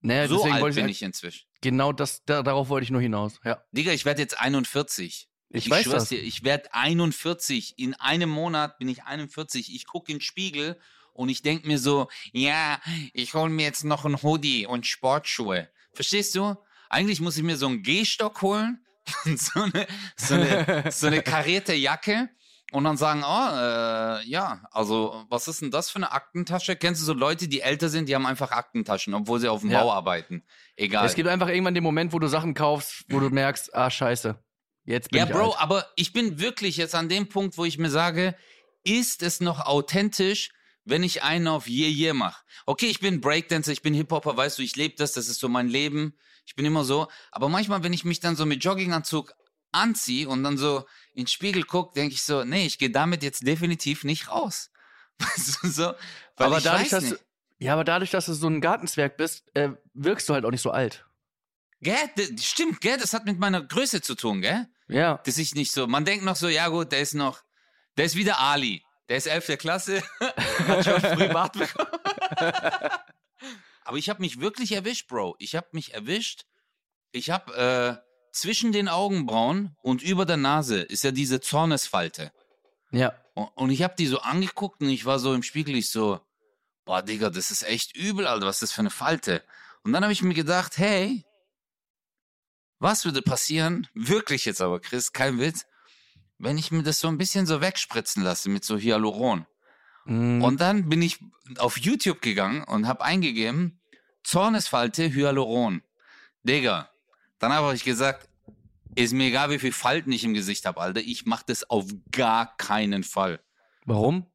Naja, 0.00 0.28
so 0.28 0.36
deswegen 0.36 0.54
alt 0.54 0.62
wollte 0.62 0.76
bin 0.76 0.88
ich, 0.88 0.98
ich 0.98 1.02
inzwischen. 1.02 1.46
genau 1.60 1.92
das, 1.92 2.24
da, 2.24 2.42
darauf 2.42 2.68
wollte 2.68 2.84
ich 2.84 2.90
nur 2.90 3.00
hinaus. 3.02 3.38
Ja. 3.44 3.62
Digga, 3.72 3.92
ich 3.92 4.04
werde 4.04 4.22
jetzt 4.22 4.38
41. 4.40 5.28
Ich, 5.50 5.68
weiß 5.68 5.84
schwör's 5.84 5.94
das. 6.04 6.08
dir, 6.10 6.22
ich 6.22 6.44
werde 6.44 6.72
41. 6.72 7.74
In 7.78 7.94
einem 7.94 8.30
Monat 8.30 8.78
bin 8.78 8.88
ich 8.88 9.02
41. 9.02 9.74
Ich 9.74 9.86
gucke 9.86 10.10
in 10.12 10.18
den 10.18 10.22
Spiegel 10.22 10.80
und 11.12 11.28
ich 11.28 11.42
denk 11.42 11.66
mir 11.66 11.78
so, 11.78 12.08
ja, 12.32 12.80
ich 13.12 13.34
hole 13.34 13.50
mir 13.50 13.64
jetzt 13.64 13.84
noch 13.84 14.04
ein 14.04 14.22
Hoodie 14.22 14.66
und 14.66 14.86
Sportschuhe. 14.86 15.68
Verstehst 15.92 16.34
du? 16.34 16.54
Eigentlich 16.88 17.20
muss 17.20 17.36
ich 17.36 17.42
mir 17.42 17.56
so 17.56 17.66
einen 17.66 17.82
Gehstock 17.82 18.42
holen 18.42 18.84
und 19.24 19.40
so 19.40 19.60
eine, 19.62 19.86
so 20.16 20.34
eine, 20.34 20.84
so 20.90 21.06
eine 21.06 21.22
karierte 21.22 21.74
Jacke 21.74 22.28
und 22.72 22.84
dann 22.84 22.96
sagen, 22.96 23.22
oh, 23.24 23.48
äh, 23.52 24.24
ja, 24.28 24.62
also 24.70 25.24
was 25.28 25.48
ist 25.48 25.60
denn 25.60 25.70
das 25.72 25.90
für 25.90 25.96
eine 25.96 26.12
Aktentasche? 26.12 26.76
Kennst 26.76 27.00
du 27.02 27.06
so 27.06 27.12
Leute, 27.12 27.48
die 27.48 27.60
älter 27.60 27.88
sind, 27.88 28.08
die 28.08 28.14
haben 28.14 28.26
einfach 28.26 28.52
Aktentaschen, 28.52 29.12
obwohl 29.14 29.40
sie 29.40 29.48
auf 29.48 29.60
dem 29.62 29.70
Ja. 29.70 29.82
Bau 29.82 29.92
arbeiten. 29.92 30.44
Egal. 30.76 31.04
Es 31.06 31.14
gibt 31.14 31.28
einfach 31.28 31.48
irgendwann 31.48 31.74
den 31.74 31.82
Moment, 31.82 32.12
wo 32.12 32.18
du 32.20 32.28
Sachen 32.28 32.54
kaufst, 32.54 33.04
wo 33.08 33.18
du 33.18 33.30
merkst, 33.30 33.74
ah, 33.74 33.90
scheiße. 33.90 34.38
Jetzt 34.84 35.10
bin 35.10 35.18
Ja, 35.18 35.26
ich 35.26 35.32
Bro, 35.32 35.50
alt. 35.50 35.60
aber 35.60 35.86
ich 35.96 36.12
bin 36.12 36.38
wirklich 36.40 36.76
jetzt 36.76 36.94
an 36.94 37.08
dem 37.08 37.28
Punkt, 37.28 37.58
wo 37.58 37.64
ich 37.64 37.76
mir 37.78 37.90
sage, 37.90 38.36
ist 38.84 39.22
es 39.22 39.40
noch 39.40 39.60
authentisch, 39.66 40.50
wenn 40.90 41.02
ich 41.02 41.22
einen 41.22 41.48
auf 41.48 41.66
Yeah 41.66 41.88
Yeah 41.88 42.14
mache? 42.14 42.44
Okay, 42.66 42.86
ich 42.86 43.00
bin 43.00 43.20
Breakdancer, 43.20 43.72
ich 43.72 43.82
bin 43.82 43.94
Hip-Hopper, 43.94 44.36
weißt 44.36 44.58
du, 44.58 44.62
ich 44.62 44.76
lebe 44.76 44.94
das, 44.96 45.12
das 45.12 45.28
ist 45.28 45.40
so 45.40 45.48
mein 45.48 45.68
Leben. 45.68 46.16
Ich 46.46 46.54
bin 46.56 46.66
immer 46.66 46.84
so. 46.84 47.08
Aber 47.30 47.48
manchmal, 47.48 47.82
wenn 47.82 47.92
ich 47.92 48.04
mich 48.04 48.20
dann 48.20 48.36
so 48.36 48.44
mit 48.44 48.64
Jogginganzug 48.64 49.32
anziehe 49.72 50.28
und 50.28 50.42
dann 50.42 50.58
so 50.58 50.84
in 51.12 51.24
den 51.24 51.26
Spiegel 51.28 51.64
gucke, 51.64 51.94
denke 51.94 52.14
ich 52.14 52.22
so, 52.22 52.44
nee, 52.44 52.66
ich 52.66 52.78
gehe 52.78 52.90
damit 52.90 53.22
jetzt 53.22 53.46
definitiv 53.46 54.04
nicht 54.04 54.28
raus. 54.28 54.70
Weißt 55.18 55.58
du, 55.62 55.68
so, 55.68 55.82
weil 56.36 56.46
aber 56.46 56.60
dadurch, 56.60 56.88
dass 56.88 57.08
du, 57.10 57.18
ja, 57.58 57.74
aber 57.74 57.84
dadurch, 57.84 58.10
dass 58.10 58.26
du 58.26 58.32
so 58.32 58.48
ein 58.48 58.60
Gartenzwerg 58.60 59.16
bist, 59.16 59.44
äh, 59.54 59.70
wirkst 59.92 60.28
du 60.28 60.34
halt 60.34 60.44
auch 60.44 60.50
nicht 60.50 60.62
so 60.62 60.70
alt. 60.70 61.04
Gell, 61.82 61.96
stimmt, 62.38 62.80
gell, 62.80 62.98
das 62.98 63.14
hat 63.14 63.24
mit 63.24 63.38
meiner 63.38 63.62
Größe 63.62 64.02
zu 64.02 64.14
tun, 64.14 64.40
gell? 64.40 64.66
Ja. 64.88 65.20
Das 65.24 65.38
ist 65.38 65.54
nicht 65.54 65.72
so. 65.72 65.86
Man 65.86 66.04
denkt 66.04 66.24
noch 66.24 66.36
so, 66.36 66.48
ja 66.48 66.68
gut, 66.68 66.92
der 66.92 67.00
ist 67.00 67.14
noch, 67.14 67.42
der 67.96 68.06
ist 68.06 68.16
wieder 68.16 68.40
Ali. 68.40 68.82
Der 69.10 69.16
ist 69.16 69.26
11. 69.26 69.58
Klasse, 69.58 70.04
hat 70.20 70.84
schon 70.84 71.00
früh 71.00 71.28
Bart 71.28 71.54
bekommen. 71.58 71.90
Aber 73.84 73.96
ich 73.96 74.08
habe 74.08 74.20
mich 74.20 74.40
wirklich 74.40 74.70
erwischt, 74.70 75.08
Bro. 75.08 75.34
Ich 75.40 75.56
habe 75.56 75.66
mich 75.72 75.94
erwischt. 75.94 76.44
Ich 77.10 77.28
habe 77.28 77.52
äh, 77.56 78.30
zwischen 78.32 78.70
den 78.70 78.88
Augenbrauen 78.88 79.76
und 79.82 80.00
über 80.00 80.26
der 80.26 80.36
Nase 80.36 80.80
ist 80.80 81.02
ja 81.02 81.10
diese 81.10 81.40
Zornesfalte. 81.40 82.30
Ja. 82.92 83.12
Und, 83.34 83.48
und 83.56 83.70
ich 83.70 83.82
habe 83.82 83.96
die 83.98 84.06
so 84.06 84.20
angeguckt 84.20 84.80
und 84.80 84.90
ich 84.90 85.04
war 85.06 85.18
so 85.18 85.34
im 85.34 85.42
Spiegel, 85.42 85.74
ich 85.74 85.90
so, 85.90 86.20
boah, 86.84 87.02
Digga, 87.02 87.30
das 87.30 87.50
ist 87.50 87.64
echt 87.64 87.96
übel, 87.96 88.28
Alter, 88.28 88.46
was 88.46 88.56
ist 88.56 88.62
das 88.62 88.72
für 88.72 88.82
eine 88.82 88.90
Falte? 88.90 89.42
Und 89.82 89.92
dann 89.92 90.04
habe 90.04 90.12
ich 90.12 90.22
mir 90.22 90.34
gedacht, 90.34 90.78
hey, 90.78 91.24
was 92.78 93.04
würde 93.04 93.22
passieren, 93.22 93.88
wirklich 93.92 94.44
jetzt 94.44 94.60
aber, 94.60 94.78
Chris, 94.78 95.10
kein 95.10 95.40
Witz, 95.40 95.66
wenn 96.40 96.58
ich 96.58 96.70
mir 96.70 96.82
das 96.82 96.98
so 96.98 97.08
ein 97.08 97.18
bisschen 97.18 97.46
so 97.46 97.60
wegspritzen 97.60 98.22
lasse 98.22 98.48
mit 98.48 98.64
so 98.64 98.76
Hyaluron. 98.78 99.46
Mhm. 100.06 100.42
Und 100.42 100.60
dann 100.60 100.88
bin 100.88 101.02
ich 101.02 101.18
auf 101.58 101.78
YouTube 101.78 102.22
gegangen 102.22 102.64
und 102.64 102.86
habe 102.88 103.04
eingegeben, 103.04 103.80
Zornesfalte 104.22 105.12
Hyaluron. 105.12 105.82
Digga, 106.42 106.90
dann 107.38 107.52
habe 107.52 107.74
ich 107.74 107.84
gesagt, 107.84 108.28
ist 108.94 109.12
mir 109.12 109.28
egal, 109.28 109.50
wie 109.50 109.58
viel 109.58 109.72
Falten 109.72 110.12
ich 110.12 110.24
im 110.24 110.34
Gesicht 110.34 110.66
habe, 110.66 110.80
Alter, 110.80 111.00
ich 111.00 111.26
mach 111.26 111.42
das 111.42 111.68
auf 111.68 111.86
gar 112.10 112.56
keinen 112.56 113.04
Fall. 113.04 113.40
Warum? 113.84 114.26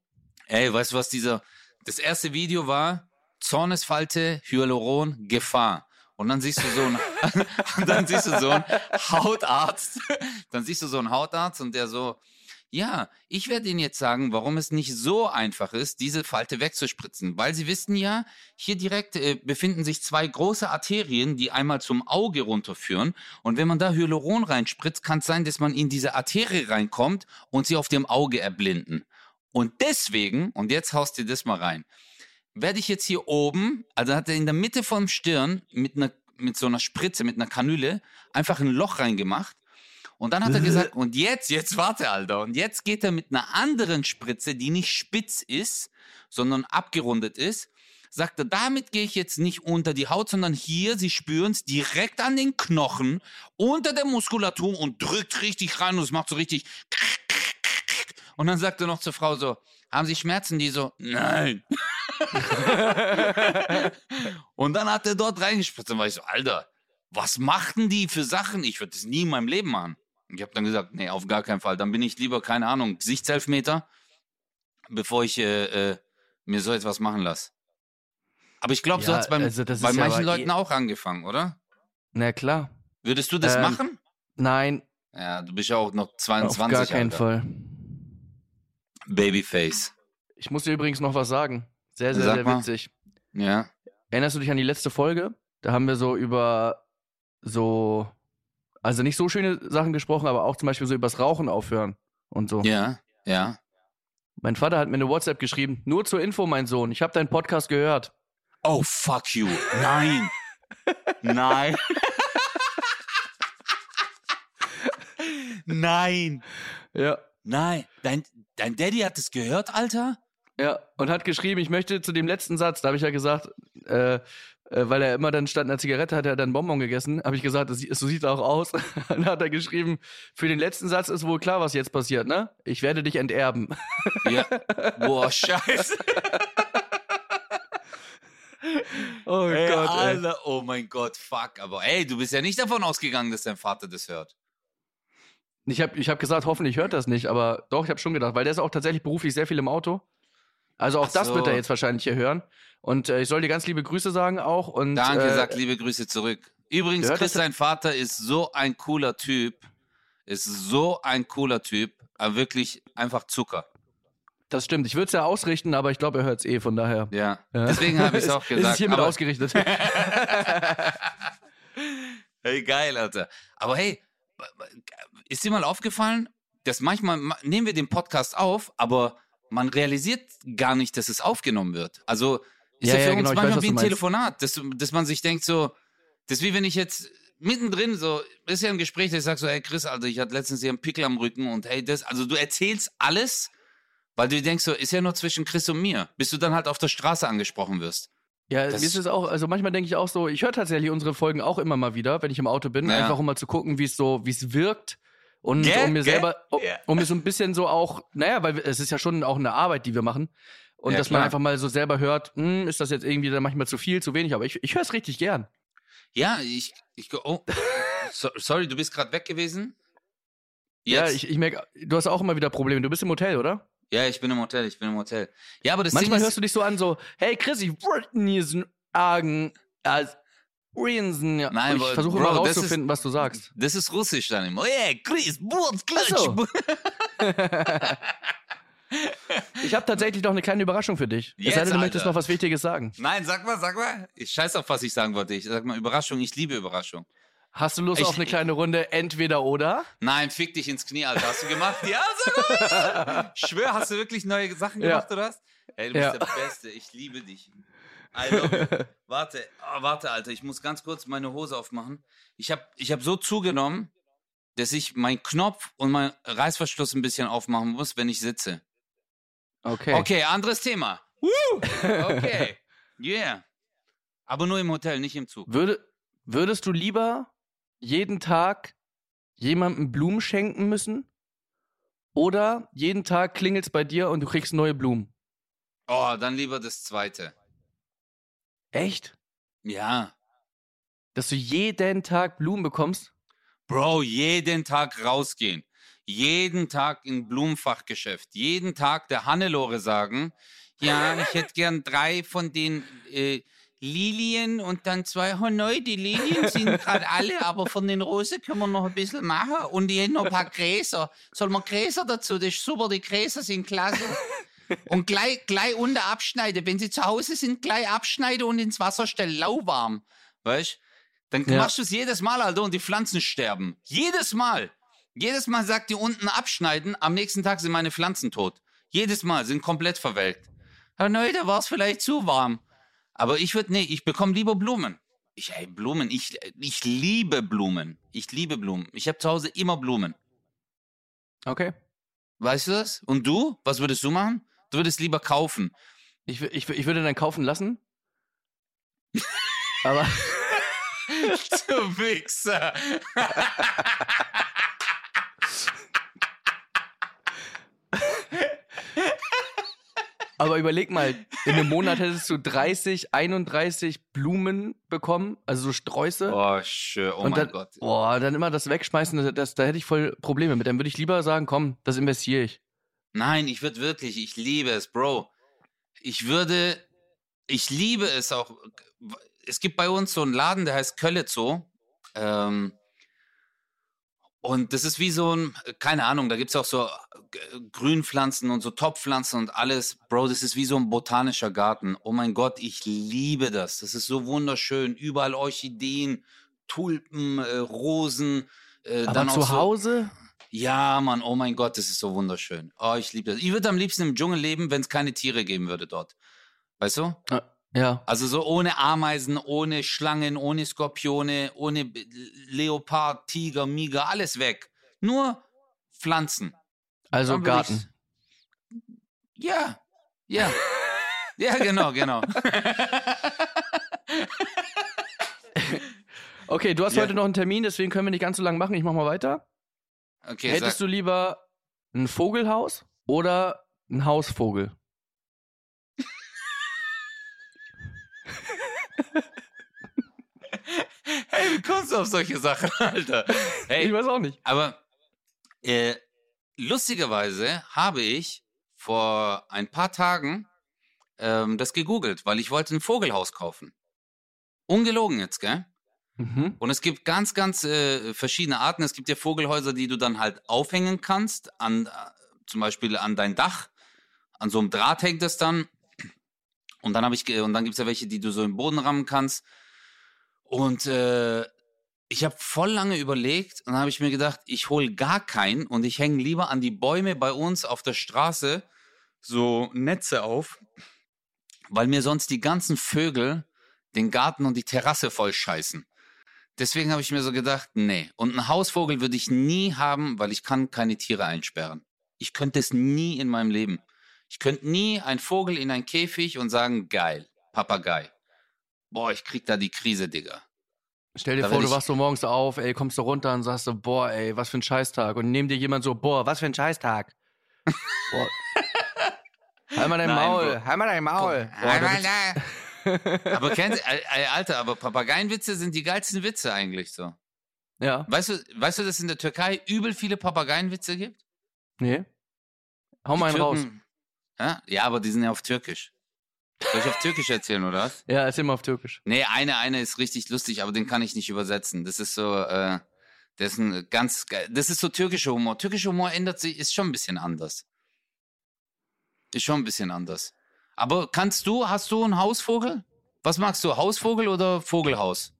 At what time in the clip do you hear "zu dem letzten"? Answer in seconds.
122.02-122.58